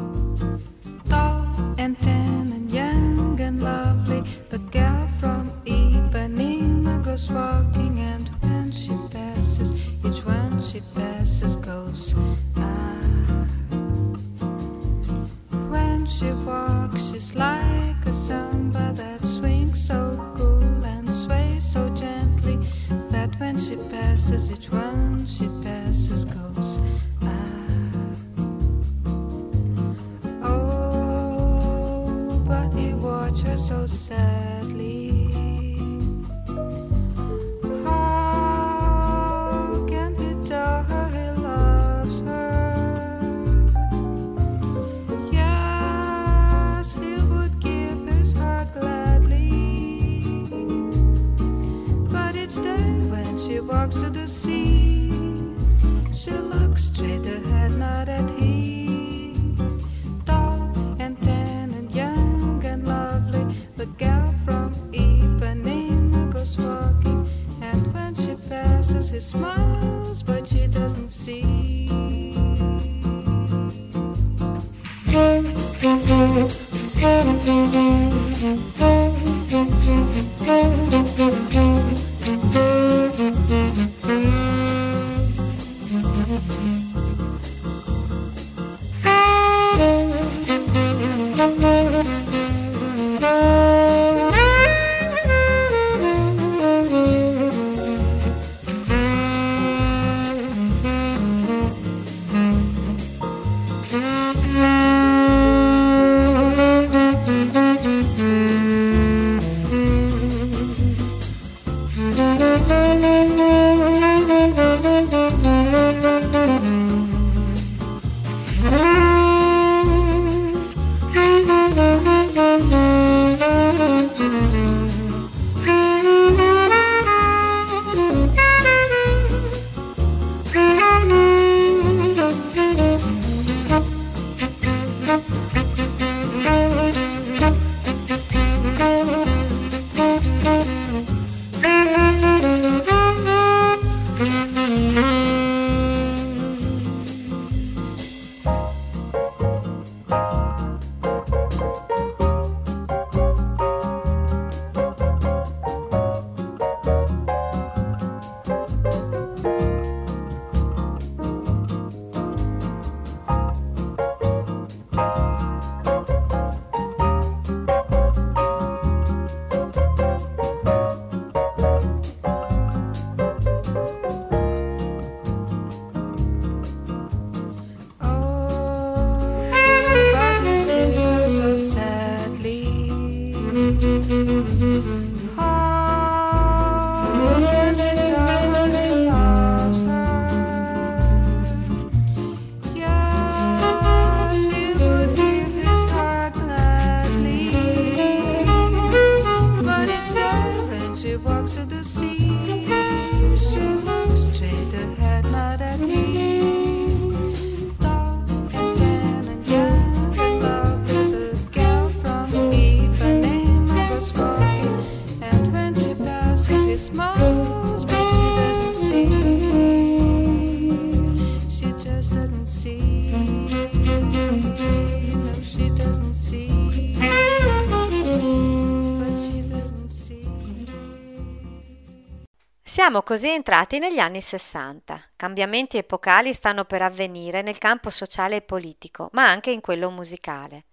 Siamo 232.91 233.05
così 233.05 233.29
entrati 233.29 233.79
negli 233.79 233.99
anni 233.99 234.19
60. 234.19 235.11
Cambiamenti 235.15 235.77
epocali 235.77 236.33
stanno 236.33 236.65
per 236.65 236.81
avvenire 236.81 237.41
nel 237.41 237.57
campo 237.57 237.89
sociale 237.89 238.35
e 238.35 238.41
politico, 238.41 239.07
ma 239.13 239.29
anche 239.29 239.49
in 239.49 239.61
quello 239.61 239.89
musicale. 239.89 240.65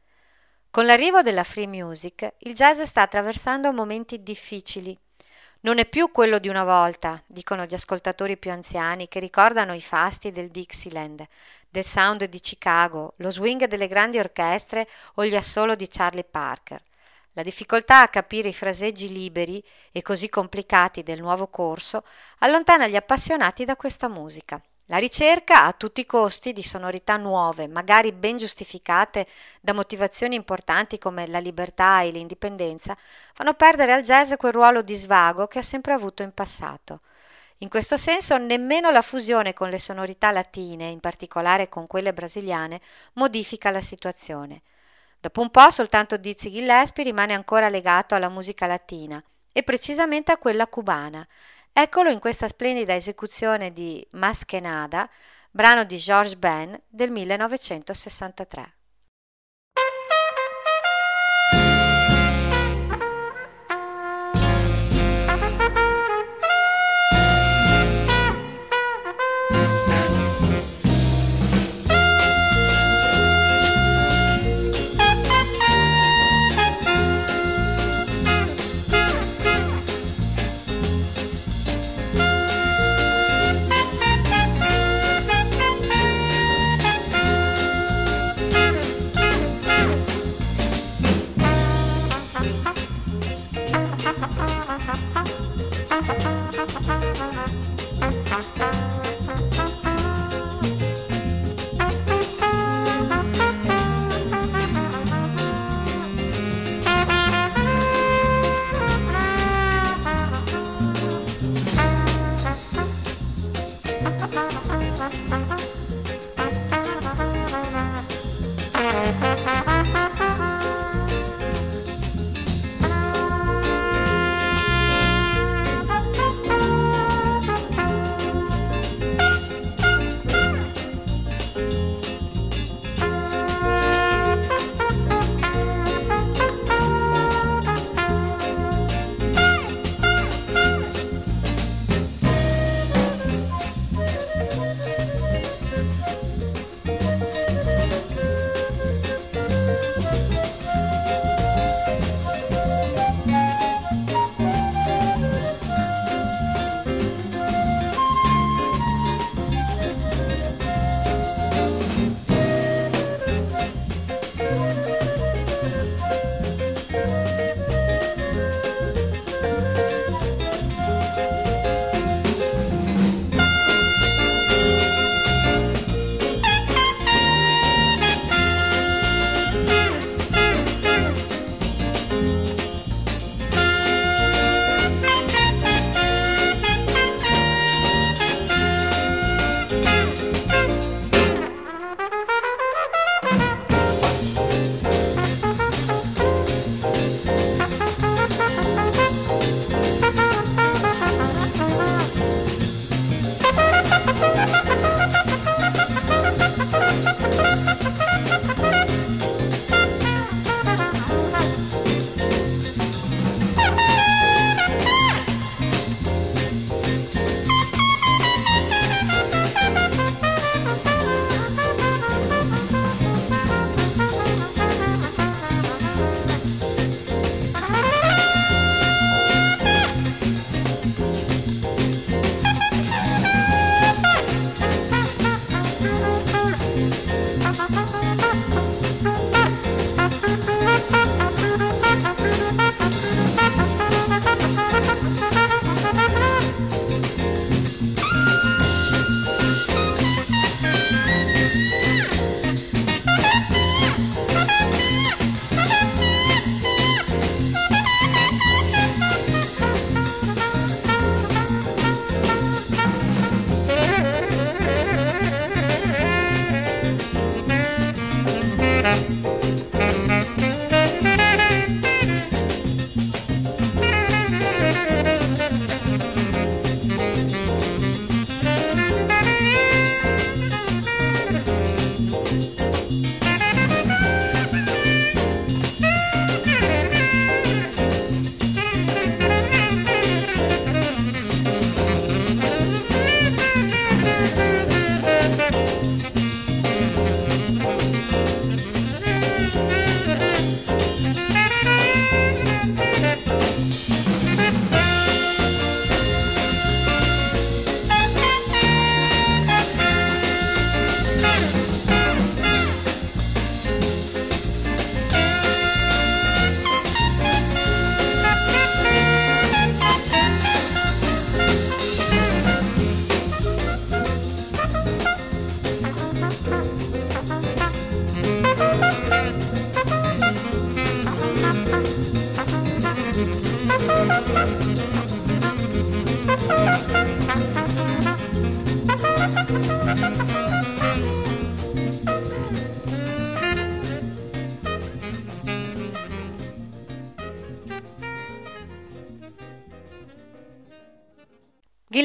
Con 0.68 0.84
l'arrivo 0.84 1.22
della 1.22 1.44
free 1.44 1.68
music, 1.68 2.28
il 2.38 2.54
jazz 2.54 2.80
sta 2.80 3.02
attraversando 3.02 3.72
momenti 3.72 4.20
difficili. 4.24 4.98
Non 5.60 5.78
è 5.78 5.86
più 5.86 6.10
quello 6.10 6.40
di 6.40 6.48
una 6.48 6.64
volta, 6.64 7.22
dicono 7.24 7.66
gli 7.66 7.74
ascoltatori 7.74 8.36
più 8.36 8.50
anziani 8.50 9.06
che 9.06 9.20
ricordano 9.20 9.72
i 9.72 9.80
fasti 9.80 10.32
del 10.32 10.48
Dixieland, 10.48 11.24
del 11.68 11.84
sound 11.84 12.24
di 12.24 12.40
Chicago, 12.40 13.14
lo 13.18 13.30
swing 13.30 13.66
delle 13.66 13.86
grandi 13.86 14.18
orchestre 14.18 14.88
o 15.14 15.24
gli 15.24 15.36
assolo 15.36 15.76
di 15.76 15.86
Charlie 15.86 16.24
Parker. 16.24 16.82
La 17.32 17.42
difficoltà 17.42 18.02
a 18.02 18.08
capire 18.08 18.48
i 18.48 18.54
fraseggi 18.54 19.12
liberi 19.12 19.62
e 19.92 20.02
così 20.02 20.28
complicati 20.28 21.02
del 21.02 21.20
nuovo 21.20 21.48
corso 21.48 22.04
allontana 22.38 22.88
gli 22.88 22.96
appassionati 22.96 23.64
da 23.64 23.76
questa 23.76 24.08
musica. 24.08 24.60
La 24.90 24.96
ricerca 24.96 25.64
a 25.64 25.74
tutti 25.74 26.00
i 26.00 26.06
costi 26.06 26.54
di 26.54 26.62
sonorità 26.62 27.18
nuove, 27.18 27.68
magari 27.68 28.10
ben 28.10 28.38
giustificate 28.38 29.26
da 29.60 29.74
motivazioni 29.74 30.34
importanti 30.34 30.96
come 30.96 31.26
la 31.26 31.40
libertà 31.40 32.00
e 32.00 32.10
l'indipendenza, 32.10 32.96
fanno 33.34 33.52
perdere 33.52 33.92
al 33.92 34.00
jazz 34.00 34.32
quel 34.38 34.52
ruolo 34.52 34.80
di 34.80 34.96
svago 34.96 35.46
che 35.46 35.58
ha 35.58 35.62
sempre 35.62 35.92
avuto 35.92 36.22
in 36.22 36.32
passato. 36.32 37.00
In 37.58 37.68
questo 37.68 37.98
senso 37.98 38.38
nemmeno 38.38 38.90
la 38.90 39.02
fusione 39.02 39.52
con 39.52 39.68
le 39.68 39.78
sonorità 39.78 40.30
latine, 40.30 40.88
in 40.88 41.00
particolare 41.00 41.68
con 41.68 41.86
quelle 41.86 42.14
brasiliane, 42.14 42.80
modifica 43.14 43.70
la 43.70 43.82
situazione. 43.82 44.62
Dopo 45.20 45.40
un 45.40 45.50
po' 45.50 45.70
soltanto 45.70 46.16
Dizzy 46.16 46.50
Gillespie 46.50 47.04
rimane 47.04 47.34
ancora 47.34 47.68
legato 47.68 48.14
alla 48.14 48.28
musica 48.28 48.66
latina 48.66 49.22
e 49.52 49.62
precisamente 49.64 50.30
a 50.30 50.38
quella 50.38 50.68
cubana. 50.68 51.26
Eccolo 51.72 52.10
in 52.10 52.20
questa 52.20 52.46
splendida 52.46 52.94
esecuzione 52.94 53.72
di 53.72 54.06
Maskenada, 54.12 55.08
brano 55.50 55.84
di 55.84 55.96
George 55.96 56.36
Ben 56.36 56.80
del 56.86 57.10
1963. 57.10 58.77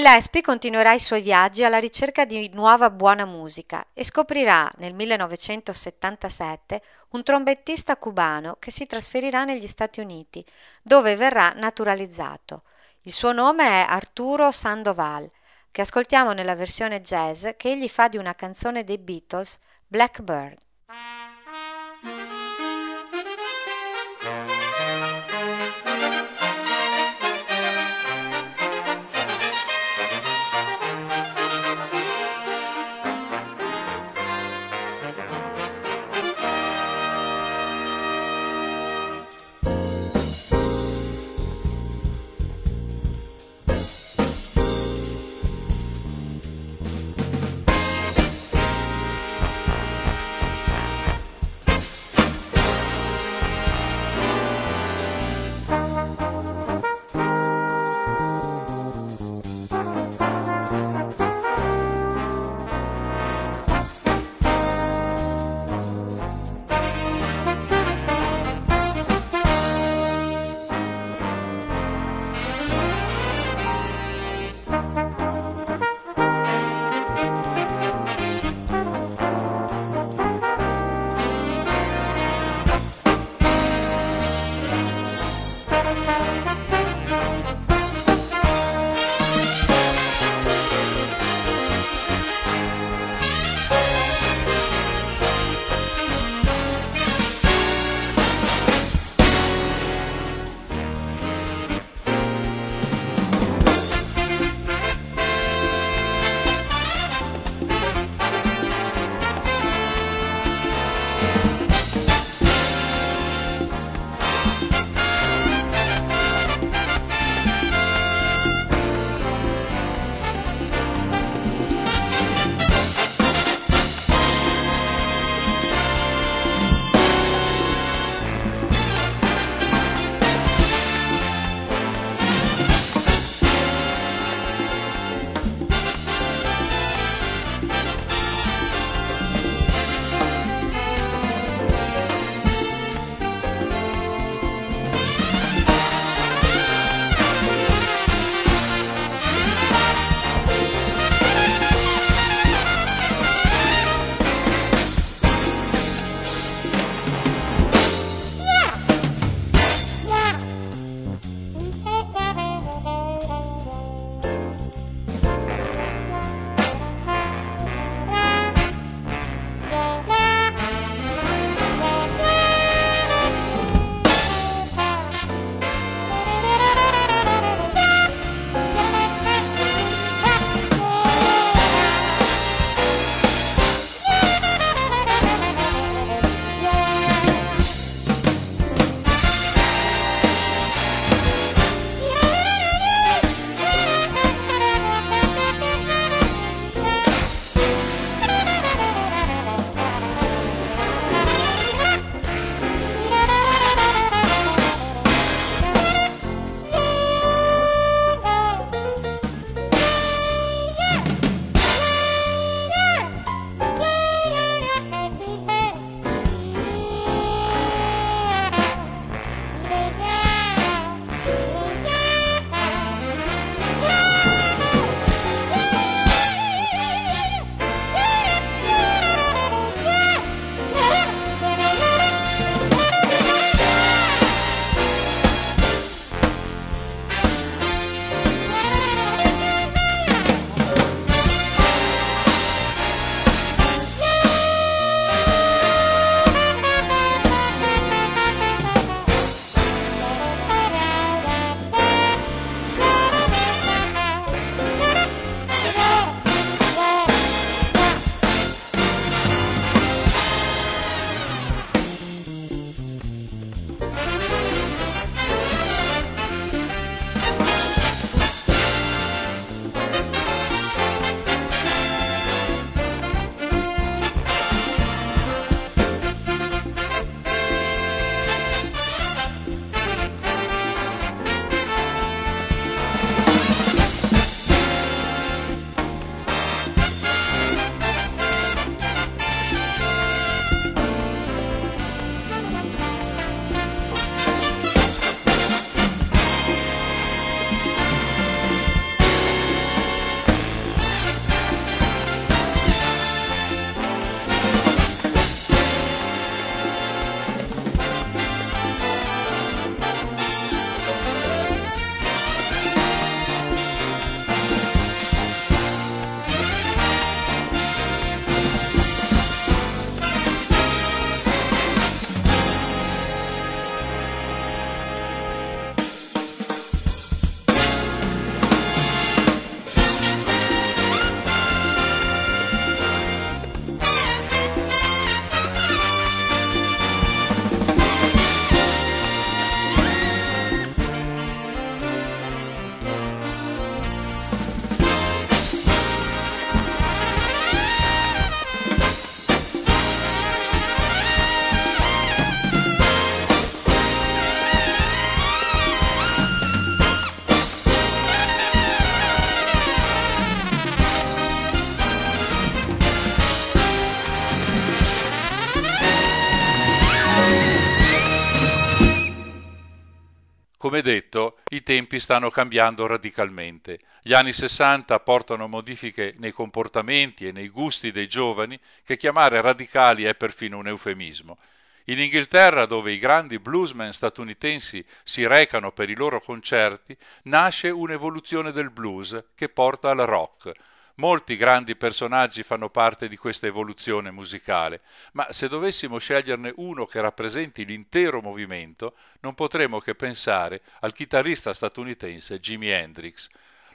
Gillespie 0.04 0.42
continuerà 0.42 0.92
i 0.92 1.00
suoi 1.00 1.22
viaggi 1.22 1.64
alla 1.64 1.78
ricerca 1.78 2.26
di 2.26 2.50
nuova 2.50 2.90
buona 2.90 3.24
musica 3.24 3.88
e 3.94 4.04
scoprirà 4.04 4.70
nel 4.80 4.94
1977 4.94 6.82
un 7.12 7.24
trombettista 7.24 7.96
cubano 7.96 8.58
che 8.60 8.70
si 8.70 8.86
trasferirà 8.86 9.46
negli 9.46 9.66
Stati 9.66 10.02
Uniti, 10.02 10.46
dove 10.82 11.16
verrà 11.16 11.54
naturalizzato. 11.56 12.64
Il 13.04 13.14
suo 13.14 13.32
nome 13.32 13.64
è 13.64 13.86
Arturo 13.88 14.52
Sandoval, 14.52 15.32
che 15.72 15.80
ascoltiamo 15.80 16.34
nella 16.34 16.56
versione 16.56 17.00
jazz 17.00 17.48
che 17.56 17.72
egli 17.72 17.88
fa 17.88 18.10
di 18.10 18.18
una 18.18 18.36
canzone 18.36 18.84
dei 18.84 18.98
Beatles, 18.98 19.58
Blackbird. 19.88 20.58
Come 370.64 370.82
detto, 370.82 371.40
i 371.50 371.62
tempi 371.62 372.00
stanno 372.00 372.30
cambiando 372.30 372.86
radicalmente. 372.86 373.80
Gli 374.02 374.14
anni 374.14 374.32
60 374.32 374.98
portano 375.02 375.50
modifiche 375.50 376.14
nei 376.20 376.32
comportamenti 376.32 377.28
e 377.28 377.34
nei 377.34 377.50
gusti 377.50 377.92
dei 377.92 378.08
giovani 378.08 378.58
che 378.86 378.96
chiamare 378.96 379.42
radicali 379.42 380.06
è 380.06 380.16
perfino 380.16 380.60
un 380.60 380.68
eufemismo. 380.68 381.38
In 381.88 382.00
Inghilterra, 382.00 382.66
dove 382.66 382.94
i 382.94 382.98
grandi 382.98 383.40
bluesmen 383.40 383.92
statunitensi 383.92 384.86
si 385.04 385.28
recano 385.28 385.74
per 385.74 385.90
i 385.90 385.98
loro 385.98 386.22
concerti, 386.22 386.96
nasce 387.24 387.68
un'evoluzione 387.70 388.54
del 388.54 388.70
blues 388.70 389.22
che 389.36 389.50
porta 389.50 389.90
al 389.90 389.98
rock, 389.98 390.54
Molti 390.98 391.38
grandi 391.38 391.76
personaggi 391.76 392.44
fanno 392.44 392.70
parte 392.70 393.08
di 393.08 393.18
questa 393.18 393.48
evoluzione 393.48 394.12
musicale, 394.12 394.82
ma 395.14 395.26
se 395.34 395.48
dovessimo 395.48 395.98
sceglierne 395.98 396.54
uno 396.58 396.86
che 396.86 397.02
rappresenti 397.02 397.66
l'intero 397.66 398.22
movimento, 398.22 398.94
non 399.22 399.34
potremo 399.34 399.80
che 399.80 399.96
pensare 399.96 400.62
al 400.82 400.94
chitarrista 400.94 401.52
statunitense 401.52 402.40
Jimi 402.40 402.70
Hendrix. 402.70 403.28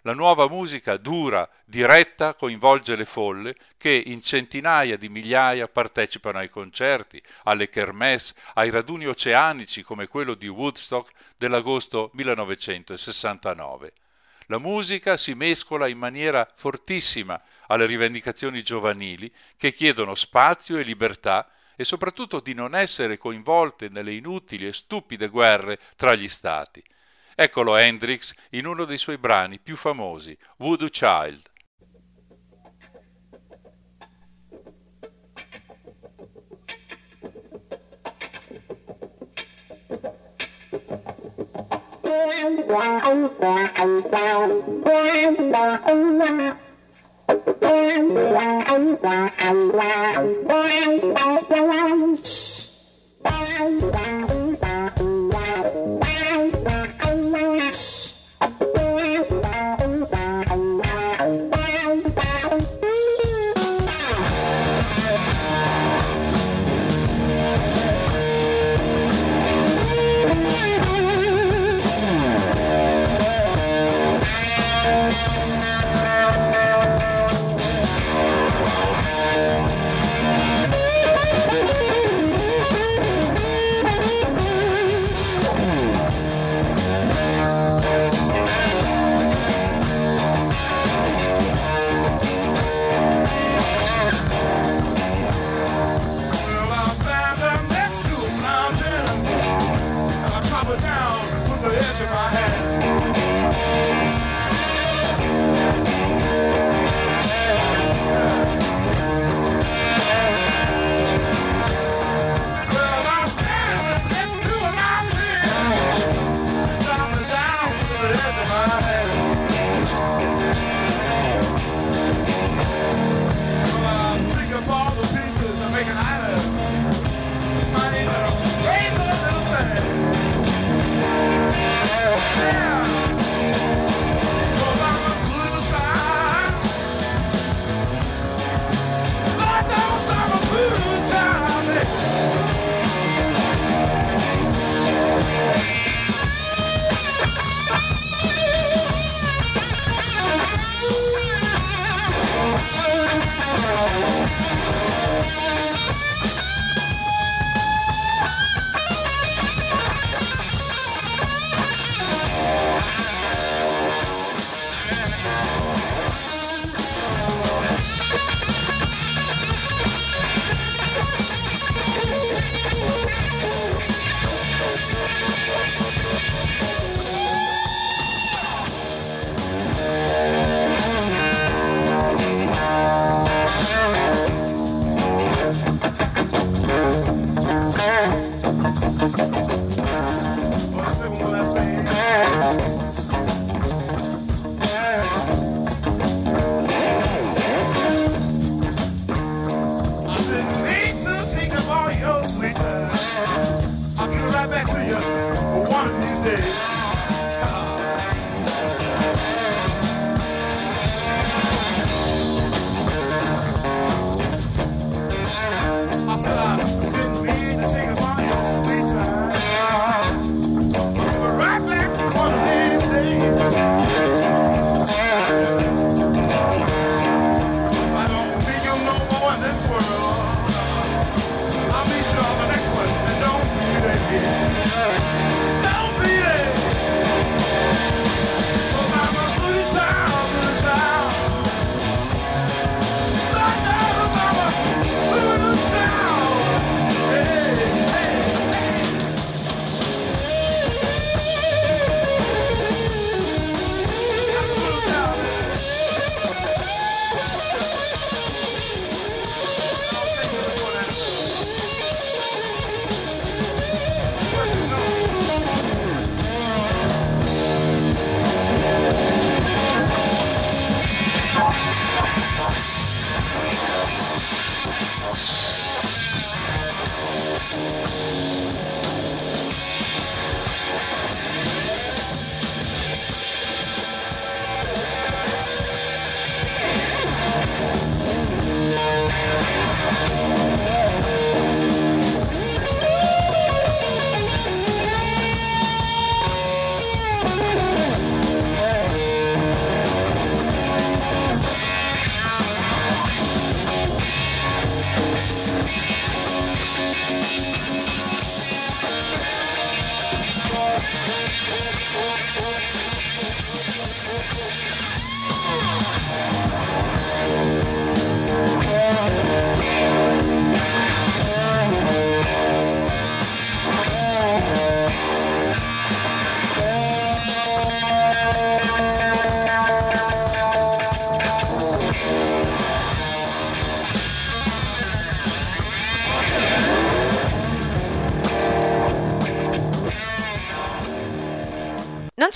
La 0.03 0.15
nuova 0.15 0.47
musica 0.47 0.97
dura, 0.97 1.49
diretta, 1.65 2.35
coinvolge 2.35 2.95
le 2.95 3.05
folle 3.05 3.57
che 3.77 4.01
in 4.07 4.23
centinaia 4.23 4.97
di 4.97 5.09
migliaia 5.09 5.67
partecipano 5.67 6.39
ai 6.39 6.49
concerti, 6.49 7.21
alle 7.45 7.69
kermesse, 7.69 8.35
ai 8.55 8.71
raduni 8.71 9.07
oceanici 9.07 9.83
come 9.83 10.07
quello 10.07 10.35
di 10.35 10.47
Woodstock 10.47 11.11
dell'agosto 11.37 12.11
1969. 12.13 13.93
La 14.51 14.59
musica 14.59 15.19
si 15.19 15.35
mescola 15.35 15.89
in 15.89 15.99
maniera 15.99 16.51
fortissima 16.55 17.39
alle 17.67 17.85
rivendicazioni 17.85 18.63
giovanili 18.63 19.31
che 19.59 19.75
chiedono 19.75 20.15
spazio 20.15 20.79
e 20.79 20.83
libertà 20.85 21.51
e 21.77 21.85
soprattutto 21.85 22.41
di 22.41 22.55
non 22.55 22.75
essere 22.75 23.19
coinvolte 23.19 23.91
nelle 23.91 24.15
inutili 24.15 24.67
e 24.67 24.73
stupide 24.73 25.29
guerre 25.29 25.79
tra 25.97 26.15
gli 26.15 26.29
stati. 26.29 26.83
Eccolo 27.35 27.77
Hendrix 27.77 28.33
in 28.51 28.67
uno 28.67 28.87
dei 28.87 28.99
suoi 28.99 29.19
brani 29.19 29.59
più 29.59 29.77
famosi, 29.77 30.37
Voodoo 30.57 30.89
Child. 30.89 31.43
Thank 40.81 41.09
you. 41.09 41.18
quà 42.69 43.01
ông 43.03 43.29
quà 43.39 43.71
ông 43.75 44.01
sao 44.13 44.49
quà 44.85 45.31
bà 45.53 45.79
ông 45.85 46.19
la 46.19 46.55
quà 47.27 47.37
quà 48.35 48.65
ông 48.67 48.97
quà 48.97 49.31
ông 49.39 49.71
la 49.75 50.13
quà 50.13 50.13
bà 50.15 50.35
quà 50.49 50.71
ông 50.85 50.99
quà 51.15 51.43
quà 51.49 51.67
ông 51.99 52.17
bà 53.23 53.31
ông 53.59 53.81
la 54.63 54.91
quà 55.33 55.63
bà 56.65 56.87
ông 57.01 57.33
la 57.35 58.88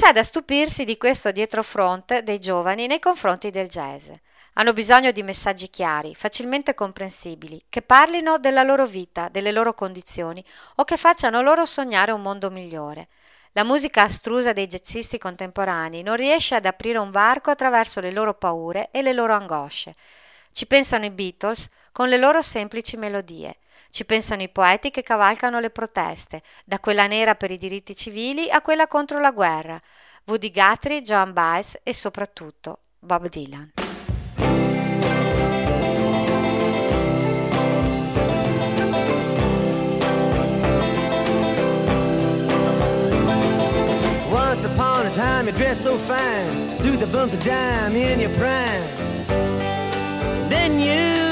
c'è 0.04 0.10
da 0.10 0.24
stupirsi 0.24 0.84
di 0.84 0.96
questo 0.96 1.30
dietrofront 1.30 2.22
dei 2.22 2.40
giovani 2.40 2.88
nei 2.88 2.98
confronti 2.98 3.52
del 3.52 3.68
jazz. 3.68 4.10
Hanno 4.54 4.72
bisogno 4.72 5.12
di 5.12 5.22
messaggi 5.22 5.70
chiari, 5.70 6.16
facilmente 6.16 6.74
comprensibili, 6.74 7.66
che 7.68 7.82
parlino 7.82 8.38
della 8.38 8.64
loro 8.64 8.84
vita, 8.84 9.28
delle 9.28 9.52
loro 9.52 9.74
condizioni 9.74 10.44
o 10.74 10.82
che 10.82 10.96
facciano 10.96 11.40
loro 11.40 11.64
sognare 11.64 12.10
un 12.10 12.20
mondo 12.20 12.50
migliore. 12.50 13.06
La 13.52 13.62
musica 13.62 14.02
astrusa 14.02 14.52
dei 14.52 14.66
jazzisti 14.66 15.18
contemporanei 15.18 16.02
non 16.02 16.16
riesce 16.16 16.56
ad 16.56 16.66
aprire 16.66 16.98
un 16.98 17.12
varco 17.12 17.52
attraverso 17.52 18.00
le 18.00 18.10
loro 18.10 18.34
paure 18.34 18.88
e 18.90 19.02
le 19.02 19.12
loro 19.12 19.34
angosce. 19.34 19.94
Ci 20.50 20.66
pensano 20.66 21.04
i 21.04 21.10
Beatles 21.10 21.68
con 21.92 22.08
le 22.08 22.16
loro 22.16 22.42
semplici 22.42 22.96
melodie. 22.96 23.56
Ci 23.92 24.06
pensano 24.06 24.40
i 24.40 24.48
poeti 24.48 24.90
che 24.90 25.02
cavalcano 25.02 25.60
le 25.60 25.68
proteste, 25.68 26.40
da 26.64 26.80
quella 26.80 27.06
nera 27.06 27.34
per 27.34 27.50
i 27.50 27.58
diritti 27.58 27.94
civili 27.94 28.50
a 28.50 28.62
quella 28.62 28.86
contro 28.86 29.20
la 29.20 29.32
guerra. 29.32 29.78
Woody 30.24 30.50
Guthrie, 30.50 31.02
Joan 31.02 31.34
Baez 31.34 31.78
e 31.82 31.92
soprattutto 31.92 32.78
Bob 32.98 33.28
Dylan. 33.28 33.72
Once 44.30 44.64
upon 44.64 45.04
a 45.04 45.10
time 45.10 45.48
you 45.48 45.52
dressed 45.52 45.82
so 45.82 45.98
fine, 45.98 46.78
threw 46.78 46.96
the 46.96 47.04
bumps 47.04 47.34
of 47.34 47.44
dime 47.44 47.94
in 47.94 48.20
your 48.20 48.30
prime. 48.30 48.88
Then 50.48 50.80
you 50.80 51.31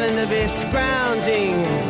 having 0.00 0.16
to 0.16 0.26
be 0.34 0.48
scrounging 0.48 1.89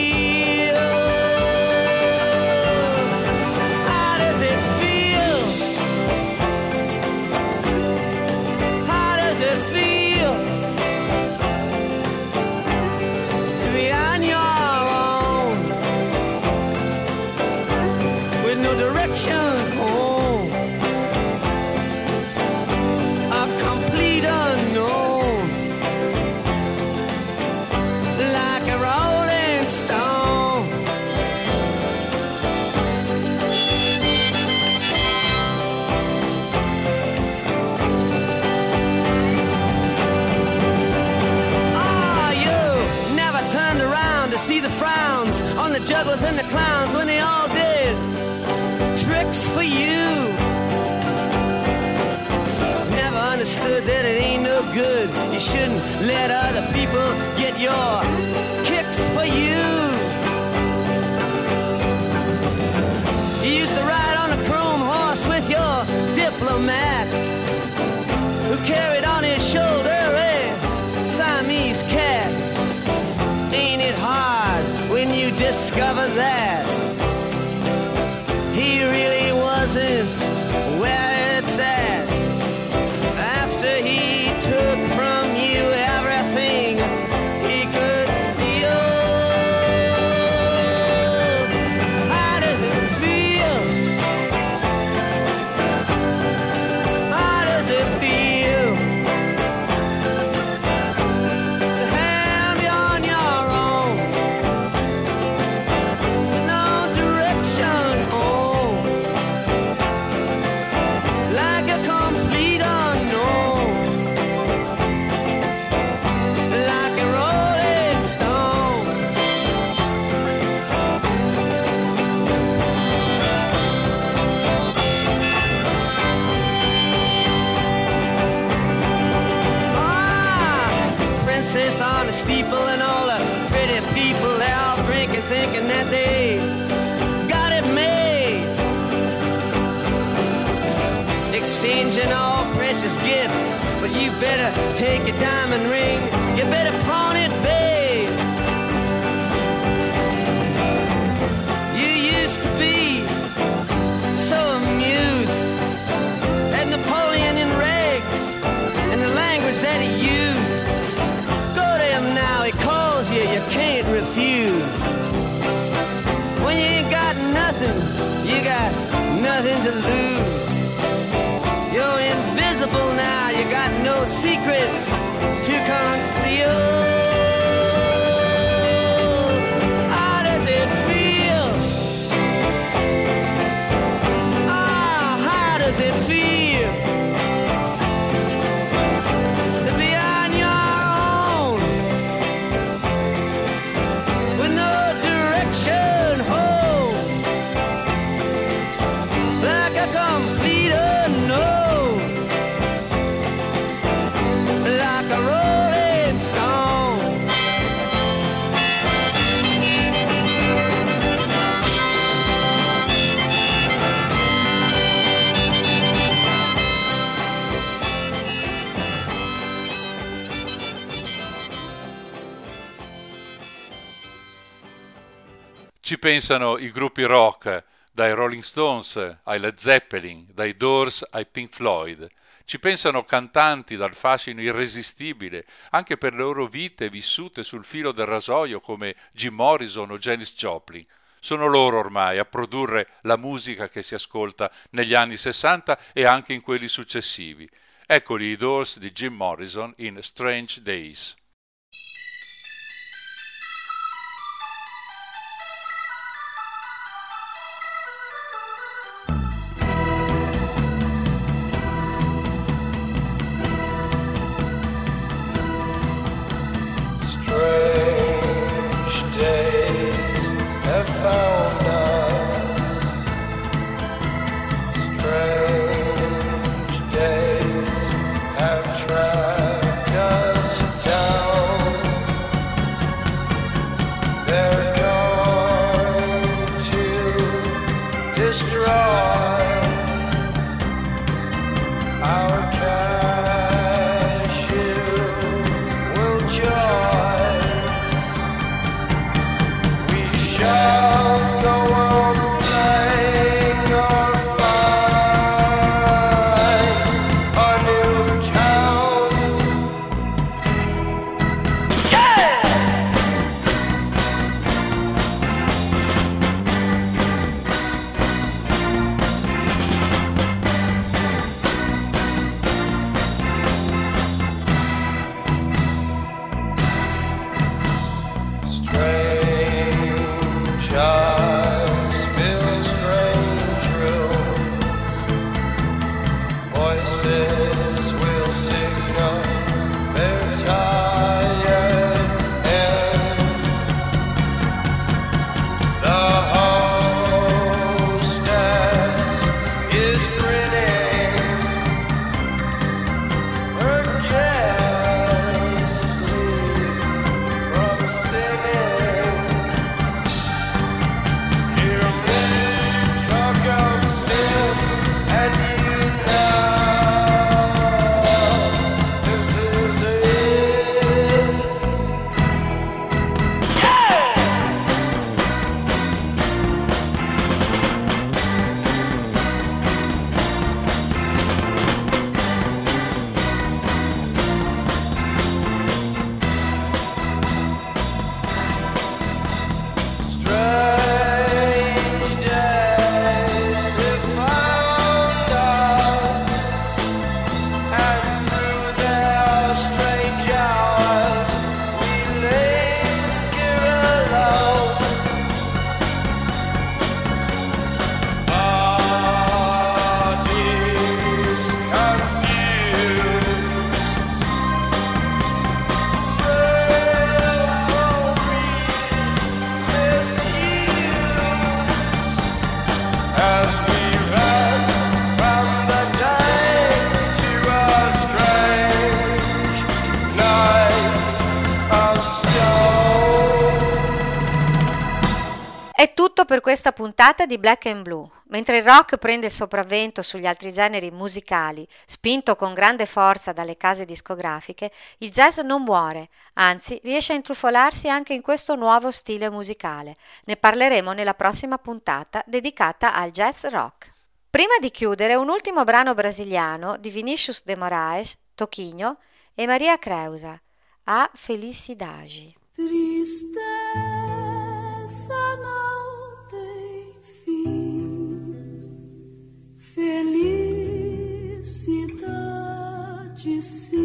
Shouldn't 55.41 55.81
let 56.05 56.29
other 56.29 56.61
people 56.71 57.07
get 57.35 57.59
your 57.59 57.93
kicks 58.63 59.09
for 59.09 59.25
you. 59.25 59.57
You 63.43 63.51
used 63.61 63.73
to 63.73 63.81
ride 63.81 64.17
on 64.23 64.37
a 64.37 64.43
chrome 64.45 64.81
horse 64.81 65.25
with 65.27 65.49
your 65.49 65.75
diplomat 66.13 67.07
who 68.45 68.55
carried 68.67 69.03
on 69.03 69.23
his 69.23 69.41
shoulder 69.43 69.89
a 69.89 71.07
Siamese 71.07 71.81
cat. 71.83 72.29
Ain't 73.51 73.81
it 73.81 73.95
hard 73.95 74.63
when 74.91 75.11
you 75.11 75.31
discover 75.31 76.07
that 76.09 76.70
and 131.55 132.81
all 132.81 133.07
the 133.07 133.19
pretty 133.49 133.79
people 133.93 134.37
they're 134.37 134.55
all 134.55 134.77
drinking, 134.85 135.21
thinking 135.23 135.67
that 135.67 135.89
they 135.89 136.37
got 137.27 137.51
it 137.51 137.65
made. 137.73 138.47
Exchanging 141.35 142.11
all 142.13 142.45
precious 142.55 142.95
gifts, 142.97 143.55
but 143.81 143.91
you 143.91 144.11
better 144.21 144.49
take 144.75 145.05
your 145.05 145.19
diamond 145.19 145.69
ring. 145.69 145.99
You 146.37 146.43
better 146.45 146.77
pawn 146.85 147.17
it, 147.17 147.31
babe. 147.43 147.70
Nothing 169.41 169.63
to 169.63 169.71
lose. 169.71 170.55
You're 171.73 171.99
invisible 171.99 172.93
now, 172.93 173.29
you 173.29 173.43
got 173.49 173.71
no 173.83 174.05
secrets 174.05 174.91
to 175.47 175.53
conceal. 175.65 176.80
Pensano 226.01 226.57
i 226.57 226.71
gruppi 226.71 227.03
rock, 227.03 227.63
dai 227.91 228.11
Rolling 228.15 228.41
Stones 228.41 229.19
ai 229.21 229.39
Led 229.39 229.59
Zeppelin, 229.59 230.25
dai 230.33 230.57
Doors 230.57 231.05
ai 231.11 231.27
Pink 231.27 231.53
Floyd. 231.53 232.09
Ci 232.43 232.57
pensano 232.57 233.05
cantanti 233.05 233.75
dal 233.75 233.93
fascino 233.93 234.41
irresistibile, 234.41 235.45
anche 235.69 235.97
per 235.97 236.13
le 236.13 236.21
loro 236.21 236.47
vite 236.47 236.89
vissute 236.89 237.43
sul 237.43 237.63
filo 237.63 237.91
del 237.91 238.07
rasoio 238.07 238.61
come 238.61 238.95
Jim 239.11 239.35
Morrison 239.35 239.91
o 239.91 239.99
Janis 239.99 240.33
Joplin. 240.33 240.83
Sono 241.19 241.45
loro 241.45 241.77
ormai 241.77 242.17
a 242.17 242.25
produrre 242.25 242.87
la 243.01 243.15
musica 243.15 243.69
che 243.69 243.83
si 243.83 243.93
ascolta 243.93 244.51
negli 244.71 244.95
anni 244.95 245.17
60 245.17 245.77
e 245.93 246.03
anche 246.03 246.33
in 246.33 246.41
quelli 246.41 246.67
successivi. 246.67 247.47
Eccoli 247.85 248.25
i 248.25 248.37
Doors 248.37 248.79
di 248.79 248.91
Jim 248.91 249.13
Morrison 249.13 249.71
in 249.77 249.99
Strange 250.01 250.63
Days. 250.63 251.15
show. 300.41 300.80
per 436.31 436.39
questa 436.39 436.71
puntata 436.71 437.25
di 437.25 437.37
Black 437.37 437.65
and 437.65 437.81
Blue. 437.81 438.09
Mentre 438.29 438.59
il 438.59 438.63
rock 438.63 438.95
prende 438.95 439.25
il 439.25 439.33
sopravvento 439.33 440.01
sugli 440.01 440.25
altri 440.25 440.53
generi 440.53 440.89
musicali, 440.89 441.67
spinto 441.85 442.37
con 442.37 442.53
grande 442.53 442.85
forza 442.85 443.33
dalle 443.33 443.57
case 443.57 443.83
discografiche, 443.83 444.71
il 444.99 445.11
jazz 445.11 445.39
non 445.39 445.63
muore, 445.63 446.07
anzi 446.35 446.79
riesce 446.83 447.11
a 447.11 447.17
intrufolarsi 447.17 447.89
anche 447.89 448.13
in 448.13 448.21
questo 448.21 448.55
nuovo 448.55 448.91
stile 448.91 449.29
musicale. 449.29 449.97
Ne 450.23 450.37
parleremo 450.37 450.93
nella 450.93 451.15
prossima 451.15 451.57
puntata 451.57 452.23
dedicata 452.25 452.93
al 452.93 453.11
jazz 453.11 453.43
rock. 453.47 453.91
Prima 454.29 454.53
di 454.61 454.71
chiudere, 454.71 455.15
un 455.15 455.27
ultimo 455.27 455.65
brano 455.65 455.93
brasiliano 455.93 456.77
di 456.77 456.91
Vinicius 456.91 457.43
de 457.43 457.57
Moraes, 457.57 458.17
Toquinho 458.35 458.99
e 459.35 459.45
Maria 459.45 459.77
Creusa, 459.77 460.39
A 460.85 461.11
Felicidade. 461.13 462.35
Tristeza 462.53 463.35
não. 465.35 465.70
you 473.25 473.39
see. 473.41 473.80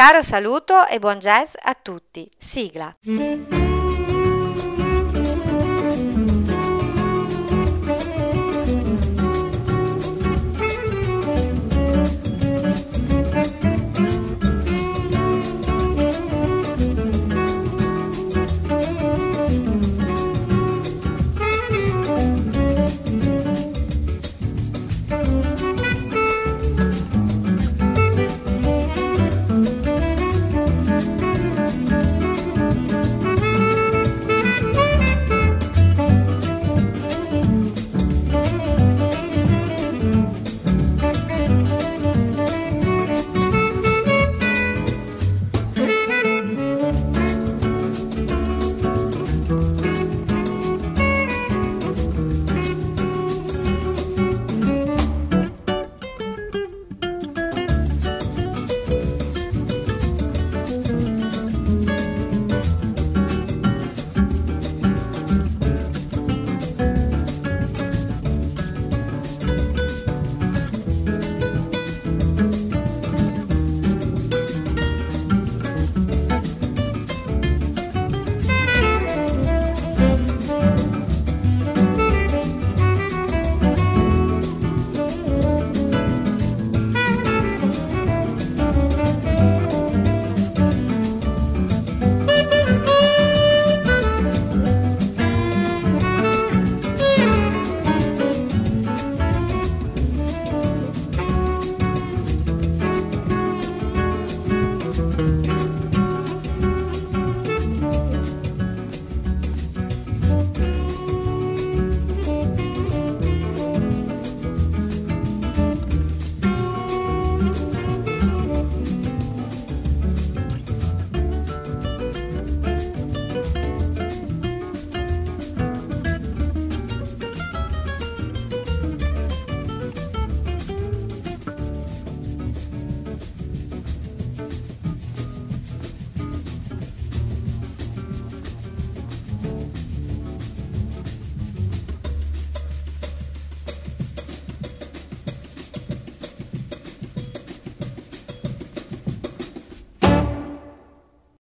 caro 0.00 0.22
saluto 0.22 0.86
e 0.86 0.98
buon 0.98 1.18
jazz 1.18 1.52
a 1.60 1.74
tutti. 1.74 2.26
Sigla. 2.38 2.96